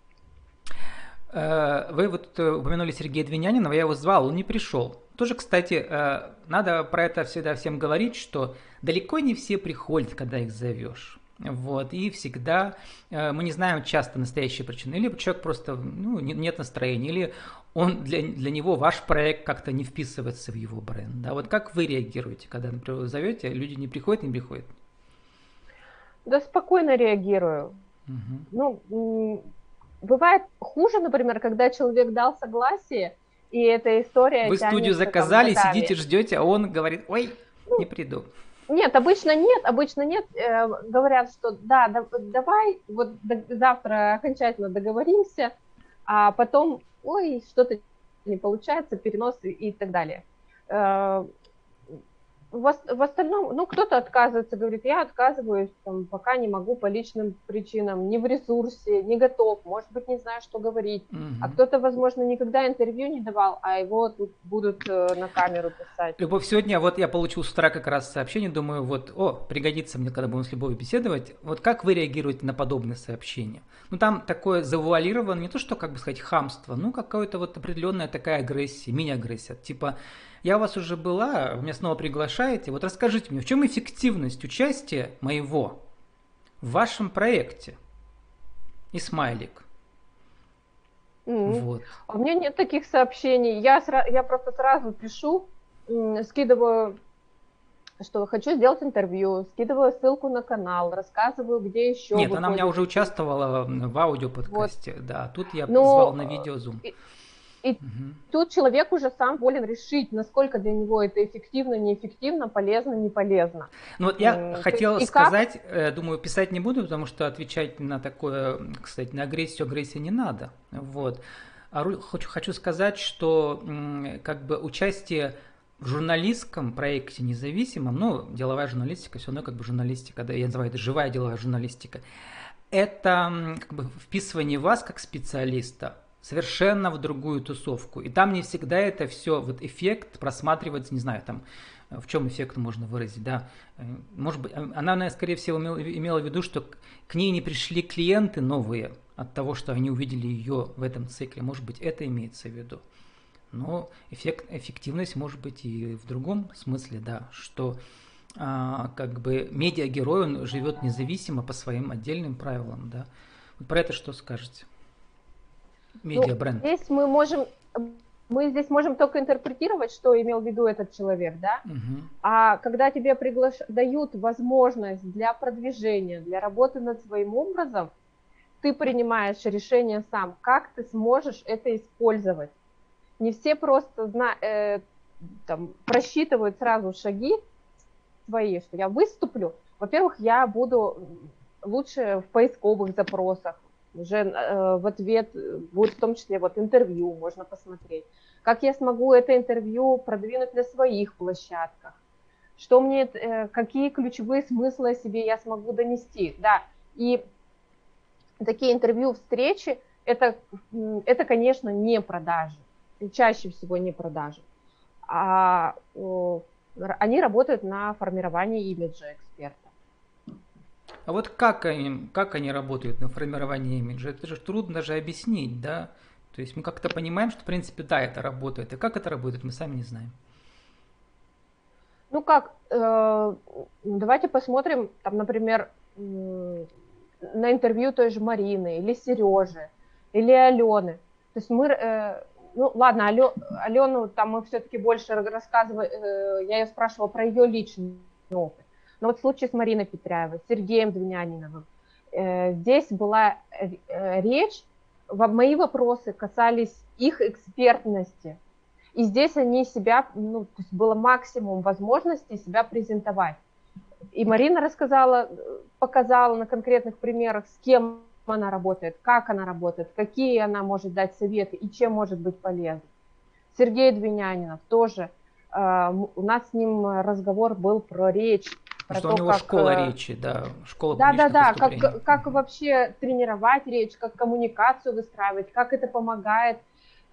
Э, 1.32 1.92
вы 1.92 2.08
вот 2.08 2.38
упомянули 2.40 2.92
Сергея 2.92 3.26
Двинянинова, 3.26 3.74
я 3.74 3.82
его 3.82 3.96
звал, 3.96 4.28
он 4.28 4.36
не 4.36 4.44
пришел. 4.44 5.02
Тоже, 5.16 5.36
кстати, 5.36 5.86
э, 5.88 6.32
надо 6.48 6.84
про 6.84 7.06
это 7.06 7.24
всегда 7.24 7.56
всем 7.56 7.80
говорить, 7.80 8.16
что 8.16 8.56
далеко 8.82 9.20
не 9.20 9.34
все 9.36 9.58
приходят, 9.58 10.16
когда 10.16 10.40
их 10.40 10.52
зовешь. 10.52 11.20
Вот, 11.40 11.94
и 11.94 12.10
всегда 12.12 12.76
э, 13.10 13.32
мы 13.32 13.44
не 13.44 13.52
знаем 13.52 13.84
часто 13.84 14.20
настоящие 14.20 14.66
причины. 14.66 14.96
Или 14.96 15.16
человек 15.16 15.42
просто 15.42 15.76
ну, 15.76 16.20
нет 16.20 16.58
настроения, 16.58 17.10
или 17.10 17.34
он 17.74 18.04
для, 18.04 18.22
для 18.22 18.52
него 18.52 18.76
ваш 18.76 19.02
проект 19.02 19.46
как-то 19.46 19.72
не 19.72 19.84
вписывается 19.84 20.52
в 20.52 20.56
его 20.56 20.82
бренд. 20.82 21.22
Да? 21.22 21.34
Вот 21.34 21.48
как 21.48 21.76
вы 21.76 21.88
реагируете, 21.88 22.48
когда, 22.48 22.72
например, 22.72 23.02
вы 23.02 23.08
зовете, 23.08 23.50
люди 23.50 23.74
не 23.74 23.88
приходят, 23.88 24.24
не 24.24 24.32
приходят? 24.32 24.66
Да 26.26 26.40
спокойно 26.42 26.96
реагирую. 26.96 27.74
Угу. 28.08 28.82
Ну, 28.90 29.44
бывает 30.02 30.44
хуже, 30.60 31.00
например, 31.00 31.40
когда 31.40 31.70
человек 31.70 32.12
дал 32.12 32.38
согласие, 32.38 33.16
и 33.52 33.64
эта 33.64 34.02
история 34.02 34.48
Вы 34.48 34.58
студию 34.58 34.94
заказали, 34.94 35.54
сидите, 35.54 35.96
ждете, 35.96 36.38
а 36.38 36.44
он 36.44 36.72
говорит, 36.72 37.04
ой, 37.08 37.36
ну, 37.68 37.80
не 37.80 37.86
приду. 37.86 38.24
Нет, 38.70 38.96
обычно 38.96 39.36
нет, 39.36 39.66
обычно 39.66 40.04
нет. 40.04 40.26
Э, 40.36 40.68
говорят, 40.88 41.32
что 41.32 41.52
да, 41.52 41.90
да, 41.90 42.06
давай, 42.20 42.80
вот 42.88 43.10
завтра 43.50 44.16
окончательно 44.16 44.70
договоримся, 44.70 45.52
а 46.06 46.32
потом, 46.32 46.82
ой, 47.04 47.44
что-то 47.50 47.80
не 48.24 48.38
получается, 48.38 48.96
перенос 48.96 49.38
и, 49.44 49.50
и 49.50 49.72
так 49.74 49.92
далее. 49.92 50.24
Э, 50.70 51.26
в, 52.52 53.02
остальном, 53.02 53.56
ну, 53.56 53.66
кто-то 53.66 53.98
отказывается, 53.98 54.58
говорит, 54.58 54.84
я 54.84 55.02
отказываюсь, 55.02 55.70
там, 55.86 56.06
пока 56.06 56.36
не 56.36 56.48
могу 56.48 56.76
по 56.76 56.88
личным 56.88 57.36
причинам, 57.48 58.10
не 58.10 58.18
в 58.18 58.26
ресурсе, 58.26 59.02
не 59.04 59.18
готов, 59.18 59.64
может 59.64 59.90
быть, 59.92 60.08
не 60.08 60.18
знаю, 60.18 60.42
что 60.42 60.60
говорить. 60.60 61.04
Угу. 61.12 61.20
А 61.42 61.50
кто-то, 61.50 61.80
возможно, 61.80 62.24
никогда 62.24 62.68
интервью 62.68 63.08
не 63.08 63.22
давал, 63.22 63.60
а 63.62 63.80
его 63.80 64.10
тут 64.10 64.32
будут 64.44 64.88
э, 64.88 65.16
на 65.16 65.28
камеру 65.30 65.72
писать. 65.72 66.16
Любовь, 66.20 66.46
сегодня 66.46 66.80
вот 66.80 66.98
я 66.98 67.08
получил 67.08 67.44
с 67.44 67.52
утра 67.52 67.70
как 67.70 67.88
раз 67.88 68.12
сообщение, 68.12 68.50
думаю, 68.50 68.84
вот, 68.84 69.14
о, 69.16 69.34
пригодится 69.34 69.98
мне, 69.98 70.10
когда 70.10 70.28
будем 70.28 70.44
с 70.44 70.52
Любовью 70.52 70.78
беседовать. 70.78 71.36
Вот 71.44 71.62
как 71.62 71.86
вы 71.86 71.94
реагируете 71.94 72.46
на 72.46 72.54
подобные 72.54 72.98
сообщения? 72.98 73.62
Ну, 73.90 73.98
там 73.98 74.22
такое 74.22 74.64
завуалированное, 74.64 75.44
не 75.44 75.50
то, 75.50 75.60
что, 75.60 75.76
как 75.76 75.94
бы 75.94 76.00
сказать, 76.00 76.20
хамство, 76.20 76.76
ну, 76.76 76.92
какая-то 76.92 77.40
вот 77.40 77.58
определенная 77.58 78.08
такая 78.08 78.40
агрессия, 78.40 78.92
мини-агрессия, 78.92 79.56
типа, 79.56 79.98
я 80.44 80.58
у 80.58 80.60
вас 80.60 80.78
уже 80.78 80.98
была, 80.98 81.54
вы 81.56 81.64
меня 81.64 81.74
снова 81.74 81.96
приглашаете. 81.96 82.72
Вот 82.72 82.84
расскажите 82.84 83.32
мне, 83.32 83.42
в 83.42 83.46
чем 83.46 83.66
эффективность 83.66 84.44
участия 84.44 85.12
моего 85.22 85.80
в 86.62 86.72
вашем 86.72 87.10
проекте? 87.10 87.78
И 88.92 89.00
смайлик. 89.00 89.64
Mm. 91.26 91.60
Вот. 91.62 91.82
А 92.08 92.14
у 92.14 92.20
меня 92.20 92.34
нет 92.34 92.56
таких 92.56 92.86
сообщений. 92.86 93.60
Я, 93.62 93.80
сра- 93.80 94.12
я 94.12 94.24
просто 94.24 94.52
сразу 94.52 94.92
пишу, 94.92 95.48
скидываю, 96.24 96.98
что 98.02 98.26
хочу 98.26 98.56
сделать 98.56 98.82
интервью, 98.84 99.46
скидываю 99.54 99.94
ссылку 99.94 100.28
на 100.28 100.42
канал, 100.42 100.92
рассказываю, 100.92 101.60
где 101.60 101.92
еще. 101.92 102.16
Нет, 102.16 102.34
она 102.34 102.50
у 102.50 102.54
меня 102.54 102.66
уже 102.66 102.82
участвовала 102.82 103.66
в 103.66 103.98
аудиоподкасте, 103.98 104.94
вот. 104.94 105.06
да. 105.06 105.32
Тут 105.34 105.54
я 105.54 105.68
Но... 105.68 105.84
позвал 105.84 106.14
на 106.14 106.26
видео 106.26 106.56
Zoom. 106.56 106.94
И 107.64 107.72
угу. 107.72 108.14
тут 108.32 108.50
человек 108.50 108.92
уже 108.92 109.12
сам 109.18 109.38
волен 109.38 109.66
решить, 109.66 110.12
насколько 110.12 110.60
для 110.60 110.72
него 110.72 111.04
это 111.04 111.24
эффективно, 111.24 111.76
неэффективно, 111.76 112.48
полезно, 112.48 112.94
не 112.94 113.10
полезно. 113.10 113.70
Ну 114.00 114.08
вот 114.08 114.20
я 114.20 114.36
mm. 114.36 114.62
хотел 114.62 114.98
есть, 114.98 115.10
сказать, 115.10 115.54
как... 115.54 115.72
Э, 115.72 115.92
думаю, 115.92 116.18
писать 116.18 116.52
не 116.52 116.60
буду, 116.60 116.84
потому 116.84 117.06
что 117.06 117.28
отвечать 117.28 117.80
на 117.80 118.00
такое, 118.00 118.60
кстати, 118.82 119.16
на 119.16 119.24
агрессию, 119.24 119.68
агрессии 119.68 120.00
не 120.00 120.12
надо. 120.12 120.52
Вот. 120.72 121.22
А 121.72 121.84
хочу, 121.84 122.30
хочу 122.30 122.52
сказать, 122.52 122.98
что 122.98 123.64
как 124.24 124.46
бы 124.46 124.58
участие 124.58 125.36
в 125.80 125.88
журналистском 125.88 126.74
проекте 126.74 127.24
независимом, 127.24 127.96
ну, 127.96 128.30
деловая 128.32 128.68
журналистика, 128.68 129.20
все 129.20 129.28
равно 129.28 129.42
как 129.42 129.56
бы 129.56 129.64
журналистика, 129.64 130.24
да, 130.24 130.34
я 130.34 130.46
называю 130.46 130.70
это 130.70 130.78
живая 130.78 131.10
деловая 131.10 131.38
журналистика, 131.38 132.02
это 132.70 133.58
как 133.60 133.74
бы 133.74 133.88
вписывание 134.00 134.60
вас 134.60 134.84
как 134.84 135.00
специалиста 135.00 135.98
совершенно 136.22 136.92
в 136.92 137.00
другую 137.00 137.42
тусовку. 137.42 138.02
И 138.02 138.10
там 138.10 138.34
не 138.34 138.42
всегда 138.42 138.78
это 138.78 139.08
все, 139.08 139.42
вот 139.42 139.62
эффект 139.62 140.20
просматривается, 140.20 140.94
не 140.94 141.00
знаю, 141.00 141.22
там, 141.26 141.44
в 141.90 142.08
чем 142.08 142.28
эффект 142.28 142.58
можно 142.58 142.86
выразить, 142.86 143.24
да. 143.24 143.50
Может 144.16 144.42
быть, 144.42 144.54
она, 144.54 144.96
наверное, 144.96 145.10
скорее 145.10 145.36
всего, 145.36 145.60
имела, 145.60 145.82
имела 145.82 146.20
в 146.20 146.26
виду, 146.26 146.42
что 146.42 146.66
к 147.08 147.16
ней 147.16 147.32
не 147.32 147.42
пришли 147.42 147.82
клиенты 147.82 148.40
новые 148.40 148.94
от 149.16 149.34
того, 149.34 149.56
что 149.56 149.74
они 149.74 149.92
увидели 149.92 150.28
ее 150.28 150.70
в 150.78 150.84
этом 150.84 151.08
цикле. 151.08 151.42
Может 151.42 151.66
быть, 151.66 151.80
это 151.80 152.06
имеется 152.06 152.48
в 152.48 152.54
виду. 152.54 152.80
Но 153.52 153.90
эффект, 154.10 154.46
эффективность 154.50 155.16
может 155.18 155.42
быть 155.42 155.66
и 155.66 155.96
в 155.96 156.08
другом 156.08 156.50
смысле, 156.56 157.00
да, 157.00 157.28
что 157.32 157.78
а, 158.38 158.94
как 158.96 159.20
бы 159.20 159.50
медиагерой, 159.52 160.24
он 160.24 160.48
живет 160.48 160.84
независимо 160.84 161.44
по 161.44 161.52
своим 161.52 161.92
отдельным 161.92 162.36
правилам, 162.36 162.90
да. 162.90 163.06
Вот 163.60 163.68
про 163.68 163.82
это 163.82 163.92
что 163.92 164.14
скажете? 164.14 164.66
Медиабренд. 166.04 166.64
Ну, 166.64 166.68
здесь 166.68 166.90
мы 166.90 167.08
можем, 167.08 167.46
мы 168.30 168.50
здесь 168.50 168.70
можем 168.70 168.96
только 168.96 169.20
интерпретировать, 169.20 169.92
что 169.92 170.20
имел 170.20 170.40
в 170.40 170.46
виду 170.46 170.66
этот 170.66 170.92
человек, 170.92 171.36
да. 171.40 171.62
Угу. 171.66 172.04
А 172.24 172.58
когда 172.58 172.92
тебе 172.92 173.16
приглаш... 173.16 173.56
дают 173.68 174.16
возможность 174.16 175.10
для 175.12 175.34
продвижения, 175.34 176.22
для 176.22 176.40
работы 176.40 176.80
над 176.80 177.02
своим 177.06 177.36
образом, 177.36 177.90
ты 178.62 178.74
принимаешь 178.74 179.44
решение 179.46 180.04
сам, 180.12 180.36
как 180.42 180.70
ты 180.76 180.84
сможешь 180.84 181.44
это 181.46 181.76
использовать 181.76 182.52
не 183.22 183.32
все 183.32 183.56
просто 183.56 184.08
зна, 184.08 184.36
э, 184.42 184.80
там, 185.46 185.74
просчитывают 185.86 186.58
сразу 186.58 186.92
шаги 186.92 187.36
свои, 188.26 188.60
что 188.60 188.78
я 188.78 188.90
выступлю. 188.90 189.54
Во-первых, 189.80 190.16
я 190.20 190.48
буду 190.48 190.98
лучше 191.64 192.24
в 192.26 192.32
поисковых 192.32 192.96
запросах, 192.96 193.60
уже 193.94 194.18
э, 194.18 194.78
в 194.78 194.88
ответ 194.88 195.30
будет 195.72 195.94
в 195.94 196.00
том 196.00 196.16
числе 196.16 196.40
вот 196.40 196.58
интервью 196.58 197.14
можно 197.14 197.46
посмотреть. 197.46 198.06
Как 198.44 198.64
я 198.64 198.74
смогу 198.74 199.14
это 199.14 199.36
интервью 199.36 199.98
продвинуть 199.98 200.54
на 200.54 200.64
своих 200.64 201.14
площадках? 201.16 201.94
Что 202.58 202.82
мне, 202.82 203.04
э, 203.04 203.48
какие 203.48 203.90
ключевые 203.90 204.44
смыслы 204.44 204.92
о 204.92 204.96
себе 204.96 205.26
я 205.26 205.38
смогу 205.38 205.74
донести? 205.74 206.36
Да, 206.40 206.64
и 206.96 207.24
такие 208.44 208.74
интервью, 208.74 209.14
встречи, 209.14 209.80
это, 210.06 210.36
это 211.06 211.26
конечно, 211.26 211.70
не 211.70 212.02
продажи 212.02 212.58
чаще 213.10 213.50
всего 213.50 213.78
не 213.78 213.92
продажи, 213.92 214.42
а 215.08 215.76
они 217.00 217.22
работают 217.22 217.64
на 217.64 217.94
формировании 217.96 218.70
имиджа 218.70 219.14
эксперта. 219.14 219.31
А 221.06 221.12
вот 221.12 221.30
как 221.30 221.66
они, 221.66 222.10
как 222.14 222.36
они 222.36 222.52
работают 222.52 223.02
на 223.02 223.08
формировании 223.08 223.80
имиджа? 223.80 224.10
Это 224.10 224.28
же 224.28 224.38
трудно 224.38 224.76
даже 224.76 224.96
объяснить, 224.96 225.62
да? 225.62 225.92
То 226.36 226.42
есть 226.42 226.56
мы 226.56 226.64
как-то 226.64 226.90
понимаем, 226.90 227.32
что 227.32 227.42
в 227.42 227.46
принципе 227.46 227.84
да, 227.84 228.02
это 228.02 228.22
работает. 228.22 228.74
И 228.74 228.78
как 228.78 228.98
это 228.98 229.10
работает, 229.10 229.44
мы 229.44 229.52
сами 229.52 229.78
не 229.78 229.84
знаем. 229.84 230.12
Ну 232.12 232.22
как, 232.22 232.52
э, 232.70 233.36
давайте 233.84 234.28
посмотрим, 234.28 234.90
там, 235.02 235.18
например, 235.18 235.70
на 235.98 236.66
интервью 237.52 237.94
той 237.94 238.10
же 238.10 238.20
Марины 238.20 238.80
или 238.80 238.94
Сережи 238.94 239.70
или 240.14 240.32
Алены. 240.32 240.94
То 241.34 241.40
есть 241.40 241.50
мы 241.50 241.68
э, 241.68 242.24
ну 242.56 242.72
ладно, 242.76 243.08
Алё, 243.08 243.34
Алену 243.60 244.08
там 244.10 244.32
мы 244.32 244.44
все-таки 244.44 244.78
больше 244.78 245.14
рассказывали, 245.16 245.88
э, 245.88 246.46
я 246.46 246.60
ее 246.60 246.66
спрашивала 246.66 247.08
про 247.08 247.26
ее 247.26 247.46
личный 247.46 247.98
опыт. 248.30 248.61
Но 249.02 249.08
вот 249.08 249.18
в 249.18 249.22
случае 249.22 249.50
с 249.50 249.54
Мариной 249.54 249.86
Петряевой, 249.86 250.40
Сергеем 250.48 250.92
Двиняниновым, 250.92 251.66
э, 252.12 252.54
здесь 252.54 252.88
была 252.90 253.38
э, 253.60 254.22
речь, 254.22 254.64
мои 255.12 255.56
вопросы 255.56 256.14
касались 256.14 256.76
их 256.98 257.20
экспертности. 257.20 258.38
И 258.94 259.04
здесь 259.04 259.38
они 259.38 259.66
себя, 259.66 260.08
ну, 260.16 260.46
то 260.46 260.52
есть 260.60 260.74
было 260.74 260.94
максимум 260.94 261.62
возможностей 261.62 262.38
себя 262.38 262.64
презентовать. 262.64 263.38
И 264.12 264.26
Марина 264.26 264.62
рассказала, 264.62 265.30
показала 265.80 266.36
на 266.36 266.46
конкретных 266.46 266.98
примерах, 266.98 267.46
с 267.48 267.58
кем 267.64 268.02
она 268.26 268.52
работает, 268.52 268.98
как 269.02 269.30
она 269.30 269.46
работает, 269.46 269.90
какие 269.96 270.40
она 270.40 270.64
может 270.64 270.94
дать 270.94 271.16
советы 271.16 271.56
и 271.56 271.70
чем 271.70 271.94
может 271.94 272.20
быть 272.20 272.38
полезна. 272.38 272.82
Сергей 273.58 273.92
Двинянинов 273.92 274.60
тоже. 274.68 275.10
Э, 275.54 275.92
у 275.92 276.22
нас 276.22 276.50
с 276.50 276.54
ним 276.54 276.86
разговор 276.86 277.56
был 277.56 277.80
про 277.80 278.12
речь. 278.12 278.52
Про 278.92 279.00
что 279.00 279.08
то, 279.10 279.14
у 279.14 279.18
него 279.18 279.28
как, 279.30 279.40
школа 279.40 279.70
э, 279.70 279.88
речи, 279.88 280.14
да, 280.16 280.44
школа 280.66 280.96
Да, 280.98 281.14
да, 281.14 281.30
да, 281.30 281.54
как, 281.54 282.04
как 282.04 282.26
вообще 282.28 282.94
тренировать 283.00 283.66
речь, 283.66 283.96
как 283.98 284.14
коммуникацию 284.14 284.94
выстраивать, 284.94 285.52
как 285.52 285.74
это 285.74 285.88
помогает 285.88 286.58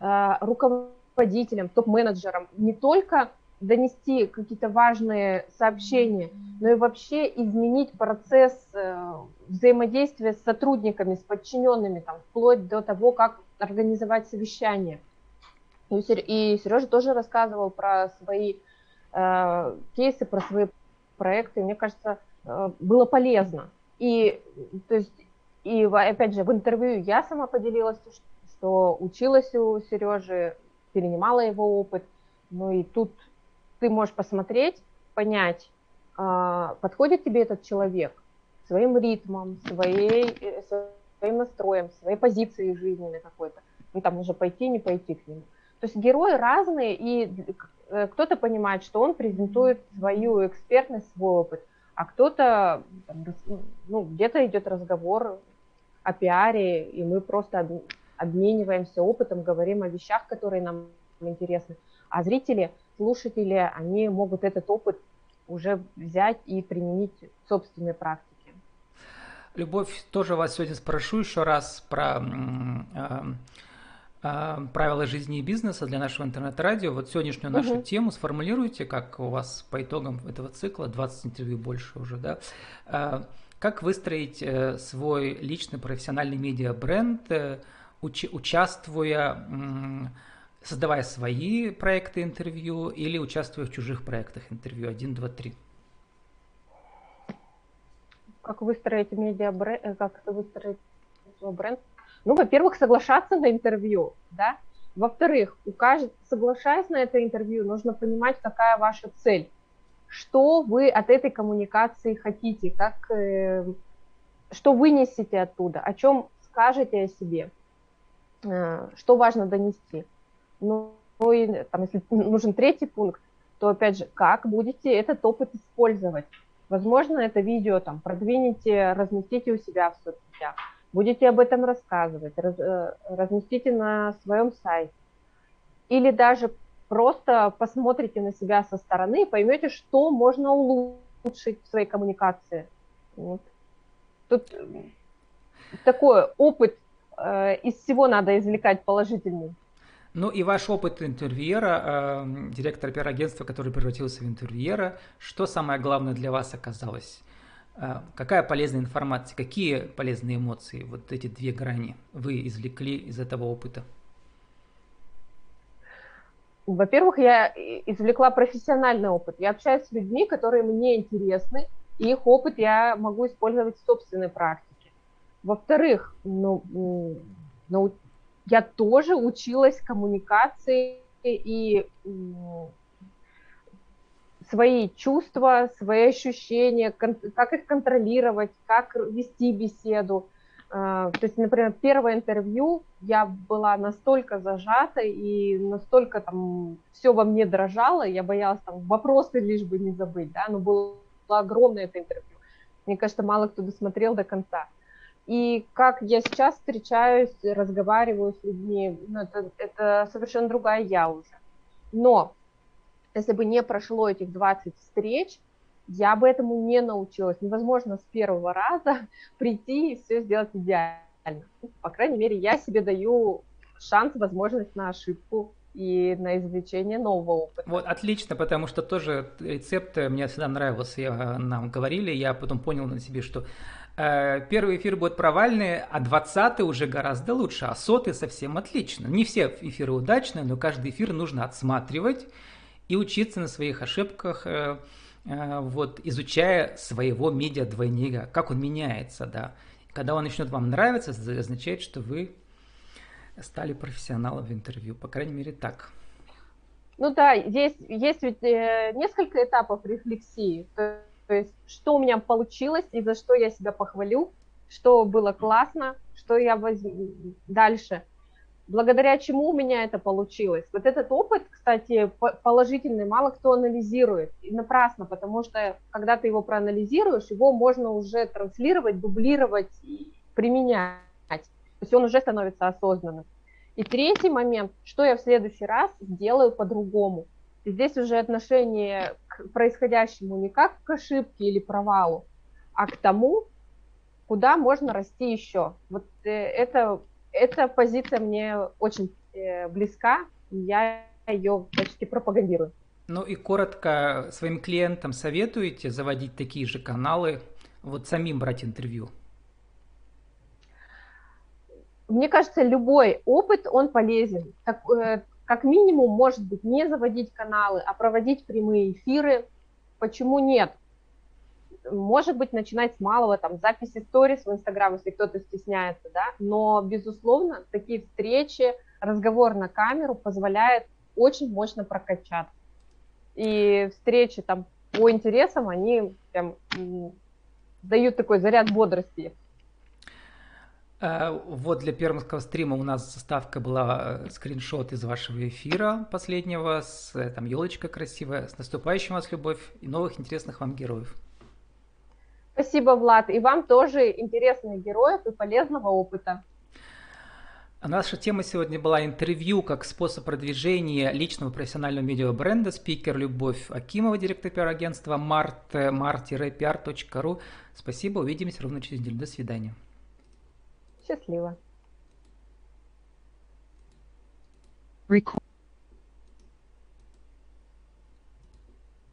э, 0.01 0.35
руководителям, 0.41 1.69
топ-менеджерам 1.69 2.49
не 2.57 2.73
только 2.73 3.31
донести 3.61 4.27
какие-то 4.27 4.69
важные 4.69 5.47
сообщения, 5.57 6.31
но 6.61 6.71
и 6.71 6.75
вообще 6.75 7.27
изменить 7.27 7.93
процесс 7.93 8.57
э, 8.73 9.12
взаимодействия 9.49 10.33
с 10.33 10.43
сотрудниками, 10.43 11.14
с 11.14 11.21
подчиненными, 11.21 12.01
там, 12.01 12.17
вплоть 12.31 12.69
до 12.69 12.83
того, 12.83 13.12
как 13.12 13.41
организовать 13.59 14.29
совещание. 14.29 14.99
И 15.91 16.61
Сережа 16.62 16.87
тоже 16.87 17.14
рассказывал 17.14 17.71
про 17.71 18.11
свои 18.23 18.57
э, 19.12 19.77
кейсы, 19.97 20.25
про 20.25 20.41
свои 20.41 20.67
проекты. 21.18 21.62
Мне 21.62 21.74
кажется, 21.74 22.18
э, 22.44 22.70
было 22.81 23.04
полезно. 23.04 23.68
И, 23.98 24.40
то 24.88 24.94
есть, 24.94 25.12
и 25.64 25.85
опять 25.85 26.35
же, 26.35 26.44
в 26.44 26.52
интервью 26.52 27.00
я 27.02 27.22
сама 27.24 27.46
поделилась, 27.46 27.98
что 28.52 28.96
училась 29.00 29.54
у 29.54 29.81
Сережи, 29.90 30.57
перенимала 30.92 31.40
его 31.40 31.78
опыт. 31.81 32.04
Ну 32.50 32.70
и 32.70 32.85
тут 32.85 33.12
ты 33.81 33.90
можешь 33.90 34.14
посмотреть, 34.14 34.83
понять, 35.14 35.70
а, 36.16 36.76
подходит 36.81 37.24
тебе 37.24 37.42
этот 37.42 37.62
человек 37.62 38.12
своим 38.66 38.96
ритмом, 38.98 39.59
своей, 39.66 40.37
э, 40.40 40.62
своим 41.18 41.38
настроем, 41.38 41.90
своей 42.00 42.16
позицией 42.16 42.76
жизненной 42.76 43.20
какой-то. 43.20 43.61
Ну, 43.94 44.00
там 44.00 44.18
уже 44.18 44.35
пойти, 44.35 44.68
не 44.68 44.78
пойти 44.78 45.14
к 45.14 45.26
нему. 45.26 45.42
То 45.81 45.87
есть 45.87 45.97
герои 45.97 46.33
разные, 46.33 46.95
и 46.95 47.31
э, 47.91 48.09
кто-то 48.09 48.37
понимает, 48.37 48.83
что 48.83 49.01
он 49.01 49.14
презентует 49.14 49.81
свою 49.97 50.47
экспертность, 50.47 51.11
свой 51.12 51.41
опыт, 51.41 51.64
а 51.95 52.05
кто-то, 52.05 52.83
ну, 53.88 54.03
где-то 54.03 54.45
идет 54.47 54.67
разговор 54.67 55.38
о 56.03 56.12
пиаре, 56.12 56.85
и 56.85 57.03
мы 57.05 57.21
просто 57.21 57.67
обмениваемся 58.17 59.03
опытом, 59.03 59.43
говорим 59.43 59.83
о 59.83 59.88
вещах, 59.88 60.27
которые 60.27 60.62
нам 60.62 60.87
интересны. 61.21 61.77
А 62.09 62.23
зрители 62.23 62.71
слушатели, 62.97 63.71
они 63.75 64.09
могут 64.09 64.45
этот 64.45 64.69
опыт 64.71 64.99
уже 65.47 65.81
взять 65.97 66.38
и 66.47 66.62
применить 66.62 67.12
в 67.45 67.49
собственной 67.49 67.95
практике. 67.95 68.53
Любовь, 69.55 70.05
тоже 70.11 70.37
вас 70.37 70.55
сегодня 70.55 70.75
спрошу 70.75 71.19
еще 71.21 71.43
раз 71.43 71.85
про 71.88 72.21
э, 72.21 73.21
правила 74.20 75.07
жизни 75.07 75.38
и 75.38 75.42
бизнеса 75.42 75.87
для 75.87 75.98
нашего 75.98 76.26
интернет-радио. 76.26 76.92
Вот 76.92 77.09
сегодняшнюю 77.09 77.52
нашу 77.52 77.74
угу. 77.74 77.83
тему 77.83 78.11
сформулируйте, 78.11 78.85
как 78.85 79.20
у 79.20 79.28
вас 79.28 79.66
по 79.70 79.83
итогам 79.83 80.20
этого 80.28 80.48
цикла, 80.48 80.88
20 80.88 81.26
интервью 81.26 81.59
больше 81.59 81.98
уже, 81.98 82.16
да, 82.16 82.38
э, 82.87 83.22
как 83.59 83.83
выстроить 83.83 84.42
э, 84.42 84.78
свой 84.78 85.35
личный 85.35 85.78
профессиональный 85.78 86.37
медиа-бренд, 86.37 87.31
э, 87.31 87.61
уч, 88.00 88.24
участвуя 88.33 90.11
создавая 90.62 91.02
свои 91.02 91.70
проекты 91.70 92.22
интервью 92.22 92.88
или 92.88 93.18
участвуя 93.18 93.66
в 93.66 93.70
чужих 93.70 94.04
проектах 94.04 94.42
интервью 94.50 94.88
1, 94.88 95.14
2, 95.14 95.28
3? 95.28 95.54
Как 98.42 98.62
выстроить 98.62 99.12
медиа 99.12 99.52
бренд, 99.52 99.81
э, 99.85 99.94
как 99.94 100.22
выстроить 100.26 100.78
свой 101.38 101.52
бренд? 101.52 101.81
Ну, 102.29 102.35
во-первых, 102.35 102.75
соглашаться 102.75 103.37
на 103.37 103.51
интервью, 103.51 104.12
да. 104.33 104.59
Во-вторых, 104.95 105.57
у 105.64 105.73
соглашаясь 106.29 106.91
на 106.91 106.99
это 106.99 107.25
интервью, 107.25 107.64
нужно 107.64 107.95
понимать, 107.95 108.37
какая 108.43 108.77
ваша 108.77 109.09
цель, 109.17 109.49
что 110.09 110.61
вы 110.61 110.91
от 110.91 111.09
этой 111.09 111.31
коммуникации 111.31 112.12
хотите, 112.12 112.71
как, 112.71 113.11
э, 113.11 113.64
что 114.51 114.75
вынесете 114.75 115.41
оттуда, 115.41 115.81
о 115.81 115.95
чем 115.95 116.29
скажете 116.43 117.05
о 117.05 117.09
себе, 117.09 117.51
э, 118.45 118.88
что 118.97 119.17
важно 119.17 119.47
донести. 119.47 120.05
Ну, 120.61 120.93
и 121.33 121.64
там, 121.71 121.81
если 121.81 122.03
нужен 122.11 122.53
третий 122.53 122.87
пункт, 122.87 123.23
то 123.59 123.69
опять 123.69 123.97
же, 123.97 124.07
как 124.12 124.47
будете 124.47 124.93
этот 124.93 125.25
опыт 125.25 125.55
использовать? 125.55 126.27
Возможно, 126.69 127.21
это 127.21 127.41
видео 127.41 127.81
там 127.81 128.01
продвинете, 128.01 128.93
разместите 128.93 129.53
у 129.53 129.57
себя 129.57 129.93
в 129.93 129.97
соцсетях, 130.05 130.57
будете 130.92 131.29
об 131.29 131.40
этом 131.40 131.64
рассказывать, 131.64 132.38
раз, 132.38 132.59
э, 132.59 132.94
разместите 133.09 133.72
на 133.72 134.14
своем 134.24 134.53
сайте. 134.62 134.92
Или 135.88 136.11
даже 136.11 136.51
просто 136.88 137.53
посмотрите 137.59 138.20
на 138.20 138.33
себя 138.33 138.64
со 138.64 138.77
стороны 138.77 139.22
и 139.22 139.27
поймете, 139.27 139.68
что 139.68 140.11
можно 140.11 140.53
улучшить 140.53 141.62
в 141.62 141.68
своей 141.68 141.87
коммуникации. 141.87 142.66
Вот. 143.16 143.40
Тут 144.29 144.53
такой 145.85 146.29
опыт 146.37 146.77
э, 147.16 147.57
из 147.57 147.74
всего 147.74 148.09
надо 148.09 148.38
извлекать 148.38 148.85
положительный. 148.85 149.55
Ну 150.14 150.31
и 150.31 150.42
ваш 150.42 150.70
опыт 150.70 151.03
интервьюера, 151.03 151.83
э, 151.85 152.51
директора 152.51 152.90
пиар-агентства, 152.90 153.44
который 153.44 153.72
превратился 153.72 154.24
в 154.24 154.27
интервьюера, 154.27 154.98
что 155.18 155.46
самое 155.46 155.79
главное 155.79 156.14
для 156.14 156.33
вас 156.33 156.55
оказалось? 156.55 157.20
Э, 157.81 158.01
какая 158.14 158.43
полезная 158.43 158.81
информация, 158.81 159.37
какие 159.37 159.81
полезные 159.81 160.37
эмоции, 160.37 160.83
вот 160.83 161.12
эти 161.12 161.29
две 161.29 161.53
грани 161.53 161.97
вы 162.12 162.47
извлекли 162.47 162.97
из 162.97 163.21
этого 163.21 163.45
опыта? 163.45 163.85
Во-первых, 166.67 167.19
я 167.19 167.47
извлекла 167.87 168.31
профессиональный 168.31 169.09
опыт. 169.09 169.37
Я 169.38 169.51
общаюсь 169.51 169.87
с 169.87 169.93
людьми, 169.93 170.27
которые 170.27 170.62
мне 170.62 170.97
интересны, 170.97 171.67
и 171.99 172.11
их 172.11 172.27
опыт 172.27 172.59
я 172.59 172.95
могу 172.97 173.27
использовать 173.27 173.79
в 173.79 173.85
собственной 173.87 174.29
практике. 174.29 174.91
Во-вторых, 175.43 176.14
ну, 176.25 176.62
ну, 177.69 177.93
я 178.47 178.61
тоже 178.61 179.14
училась 179.14 179.81
коммуникации 179.81 180.99
и 181.23 181.87
свои 184.50 184.88
чувства, 184.96 185.70
свои 185.78 186.08
ощущения, 186.08 186.90
как 186.90 187.52
их 187.52 187.66
контролировать, 187.66 188.50
как 188.66 188.94
вести 188.94 189.52
беседу. 189.52 190.28
А, 190.70 191.11
то 191.12 191.20
есть, 191.22 191.38
например, 191.38 191.72
первое 191.72 192.14
интервью 192.14 192.82
я 193.00 193.24
была 193.26 193.76
настолько 193.76 194.38
зажата 194.38 195.00
и 195.00 195.58
настолько 195.58 196.20
там 196.20 196.76
все 196.92 197.12
во 197.12 197.24
мне 197.24 197.46
дрожало, 197.46 198.06
я 198.06 198.22
боялась 198.22 198.61
там 198.66 198.80
вопросы 198.80 199.40
лишь 199.40 199.62
бы 199.62 199.78
не 199.78 199.92
забыть, 199.92 200.30
да, 200.32 200.46
но 200.48 200.58
было 200.58 200.96
огромное 201.28 201.84
это 201.84 202.00
интервью. 202.00 202.24
Мне 202.87 202.96
кажется, 202.96 203.22
мало 203.22 203.48
кто 203.48 203.62
досмотрел 203.62 204.14
до 204.14 204.24
конца. 204.24 204.66
И 205.26 205.66
как 205.74 206.00
я 206.00 206.20
сейчас 206.22 206.54
встречаюсь, 206.54 207.34
разговариваю 207.42 208.32
с 208.32 208.44
людьми, 208.44 208.98
ну, 209.08 209.20
это, 209.20 209.50
это 209.58 210.08
совершенно 210.11 210.48
другая 210.48 210.82
я 210.82 211.08
уже. 211.11 211.37
Но 211.92 212.32
если 213.18 213.33
бы 213.33 213.44
не 213.44 213.62
прошло 213.62 214.09
этих 214.09 214.33
20 214.33 214.74
встреч, 214.76 215.38
я 215.87 216.16
бы 216.16 216.28
этому 216.28 216.66
не 216.66 216.81
научилась. 216.81 217.38
Невозможно 217.40 217.96
с 217.96 218.02
первого 218.12 218.52
раза 218.52 219.07
прийти 219.38 219.92
и 219.92 219.96
все 219.96 220.22
сделать 220.22 220.50
идеально. 220.52 221.44
По 221.81 221.90
крайней 221.90 222.18
мере, 222.18 222.37
я 222.37 222.59
себе 222.59 222.81
даю 222.81 223.42
шанс, 223.78 224.14
возможность 224.14 224.74
на 224.74 224.88
ошибку 224.88 225.52
и 225.74 226.16
на 226.18 226.38
извлечение 226.38 226.98
нового 226.98 227.44
опыта. 227.44 227.62
Вот, 227.70 227.85
отлично, 227.87 228.35
потому 228.35 228.66
что 228.66 228.83
тоже 228.83 229.31
рецепт 229.38 229.96
мне 229.96 230.26
всегда 230.26 230.48
нравился, 230.48 231.00
я, 231.00 231.38
нам 231.38 231.70
говорили, 231.70 232.11
я 232.11 232.35
потом 232.35 232.59
понял 232.59 232.87
на 232.87 232.98
себе, 232.98 233.22
что 233.22 233.44
Э, 233.98 234.40
первый 234.48 234.76
эфир 234.76 234.94
будет 234.94 235.16
провальный, 235.16 235.81
а 235.81 235.98
двадцатый 235.98 236.64
уже 236.64 236.87
гораздо 236.87 237.35
лучше, 237.35 237.64
а 237.64 237.74
сотый 237.74 238.14
совсем 238.14 238.57
отлично. 238.57 239.09
Не 239.09 239.24
все 239.24 239.52
эфиры 239.61 239.90
удачные, 239.92 240.44
но 240.44 240.57
каждый 240.57 240.92
эфир 240.92 241.12
нужно 241.12 241.44
отсматривать 241.44 242.24
и 242.88 242.96
учиться 242.96 243.40
на 243.40 243.48
своих 243.48 243.83
ошибках, 243.83 244.46
э, 244.46 244.79
э, 245.24 245.61
вот, 245.61 246.01
изучая 246.05 246.77
своего 246.77 247.31
медиа-двойника, 247.31 248.27
как 248.27 248.51
он 248.51 248.61
меняется, 248.61 249.27
да. 249.27 249.55
Когда 249.92 250.14
он 250.14 250.24
начнет 250.24 250.51
вам 250.51 250.70
нравиться, 250.70 251.11
это 251.11 251.38
означает, 251.38 251.83
что 251.83 252.01
вы 252.01 252.35
стали 253.40 253.72
профессионалом 253.72 254.44
в 254.44 254.53
интервью, 254.53 254.94
по 254.94 255.09
крайней 255.09 255.33
мере 255.33 255.53
так. 255.53 255.90
Ну 256.98 257.14
да, 257.14 257.33
есть, 257.33 257.77
есть 257.88 258.22
ведь 258.22 258.42
несколько 258.42 259.44
этапов 259.44 259.85
рефлексии. 259.85 260.66
То 260.74 261.35
есть, 261.35 261.55
что 261.66 261.94
у 261.94 261.98
меня 261.98 262.18
получилось 262.18 262.87
и 262.90 263.01
за 263.01 263.14
что 263.14 263.35
я 263.35 263.51
себя 263.51 263.70
похвалю, 263.70 264.33
что 264.68 265.05
было 265.05 265.33
классно, 265.33 265.96
что 266.14 266.37
я 266.37 266.57
возьму 266.57 267.12
дальше. 267.46 268.03
Благодаря 268.68 269.16
чему 269.16 269.48
у 269.48 269.52
меня 269.54 269.85
это 269.85 269.98
получилось. 269.98 270.66
Вот 270.72 270.85
этот 270.85 271.11
опыт, 271.11 271.42
кстати, 271.50 272.11
положительный, 272.42 273.07
мало 273.07 273.31
кто 273.31 273.52
анализирует. 273.52 274.31
И 274.42 274.54
напрасно, 274.54 275.07
потому 275.07 275.42
что 275.42 275.76
когда 275.90 276.18
ты 276.18 276.28
его 276.28 276.42
проанализируешь, 276.42 277.31
его 277.31 277.52
можно 277.52 277.90
уже 277.90 278.26
транслировать, 278.26 279.00
дублировать 279.00 279.70
и 279.83 280.12
применять. 280.35 280.98
То 281.28 281.83
есть 281.83 281.94
он 281.94 282.04
уже 282.04 282.20
становится 282.20 282.68
осознанным. 282.68 283.24
И 283.76 283.85
третий 283.85 284.28
момент, 284.28 284.72
что 284.85 285.04
я 285.04 285.16
в 285.16 285.20
следующий 285.20 285.64
раз 285.64 285.90
сделаю 286.00 286.50
по-другому. 286.50 287.26
Здесь 287.64 287.96
уже 287.96 288.18
отношение 288.18 289.14
к 289.28 289.48
происходящему 289.50 290.37
не 290.37 290.48
как 290.48 290.83
к 290.85 290.90
ошибке 290.90 291.44
или 291.44 291.59
провалу, 291.59 292.26
а 292.74 292.87
к 292.87 292.96
тому, 292.96 293.44
куда 294.26 294.57
можно 294.57 294.92
расти 294.92 295.33
еще. 295.33 295.74
Вот 295.90 296.04
э, 296.24 296.31
это, 296.31 297.00
эта 297.38 297.68
позиция 297.68 298.20
мне 298.20 298.57
очень 298.79 299.14
э, 299.33 299.68
близка, 299.68 300.27
и 300.51 300.59
я 300.59 301.03
ее 301.27 301.66
почти 301.77 302.07
пропагандирую. 302.07 302.72
Ну 303.07 303.22
и 303.22 303.35
коротко 303.37 304.29
своим 304.33 304.61
клиентам 304.61 305.12
советуете 305.12 305.90
заводить 305.90 306.37
такие 306.37 306.66
же 306.66 306.79
каналы, 306.79 307.40
вот 307.83 308.07
самим 308.07 308.38
брать 308.38 308.64
интервью? 308.64 309.09
Мне 312.09 312.29
кажется, 312.29 312.62
любой 312.62 313.22
опыт, 313.24 313.66
он 313.70 313.88
полезен. 313.88 314.53
Так, 314.64 314.83
э, 314.90 315.22
как 315.44 315.64
минимум, 315.64 316.11
может 316.11 316.40
быть, 316.40 316.64
не 316.64 316.88
заводить 316.88 317.33
каналы, 317.33 317.81
а 317.81 317.94
проводить 317.94 318.44
прямые 318.44 318.92
эфиры. 318.92 319.46
Почему 319.98 320.38
нет? 320.38 320.72
Может 321.91 322.37
быть, 322.37 322.53
начинать 322.53 322.97
с 322.97 323.01
малого, 323.01 323.37
там, 323.38 323.59
записи 323.59 324.05
сторис 324.09 324.45
в 324.45 324.53
Инстаграм, 324.53 324.95
если 324.95 325.11
кто-то 325.11 325.41
стесняется, 325.41 326.09
да, 326.12 326.25
но, 326.38 326.83
безусловно, 326.83 327.64
такие 327.71 328.03
встречи, 328.03 328.75
разговор 329.01 329.55
на 329.55 329.69
камеру 329.69 330.14
позволяет 330.14 330.87
очень 331.17 331.51
мощно 331.51 331.85
прокачаться. 331.85 332.55
И 333.35 333.91
встречи 333.93 334.43
там 334.43 334.67
по 334.93 335.11
интересам, 335.11 335.69
они 335.69 336.14
прям 336.33 336.57
дают 337.83 338.17
такой 338.17 338.41
заряд 338.41 338.71
бодрости. 338.73 339.33
Э, 341.01 341.31
вот 341.47 341.81
для 341.81 341.93
пермского 341.93 342.41
стрима 342.41 342.77
у 342.77 342.83
нас 342.83 343.14
заставка 343.14 343.61
была 343.61 344.21
э, 344.21 344.31
скриншот 344.31 344.93
из 344.93 345.05
вашего 345.05 345.47
эфира 345.47 346.09
последнего, 346.11 346.81
с 346.81 347.14
э, 347.14 347.31
там 347.31 347.45
елочка 347.45 347.88
красивая. 347.88 348.49
С 348.49 348.59
наступающим 348.59 349.14
вас, 349.14 349.31
Любовь, 349.31 349.61
и 349.81 349.88
новых 349.88 350.19
интересных 350.19 350.61
вам 350.61 350.75
героев. 350.75 351.14
Спасибо, 352.59 352.97
Влад. 352.97 353.31
И 353.31 353.38
вам 353.38 353.62
тоже 353.62 354.11
интересных 354.11 354.83
героев 354.83 355.21
и 355.25 355.31
полезного 355.31 355.90
опыта. 355.90 356.42
Наша 357.81 358.16
тема 358.16 358.42
сегодня 358.42 358.81
была 358.81 359.05
интервью 359.05 359.62
как 359.62 359.85
способ 359.85 360.25
продвижения 360.25 361.12
личного 361.12 361.53
профессионального 361.53 362.05
медиабренда. 362.05 362.73
Спикер 362.73 363.16
Любовь 363.16 363.71
Акимова, 363.71 364.18
директор 364.18 364.51
пиар-агентства 364.51 365.16
mart, 365.16 365.71
mart-pr.ru. 365.71 367.40
Спасибо, 367.77 368.18
увидимся 368.18 368.64
ровно 368.64 368.81
через 368.81 369.03
неделю. 369.03 369.18
До 369.18 369.27
свидания. 369.27 369.73
Счастливо. 371.07 371.57
Record. 375.09 375.47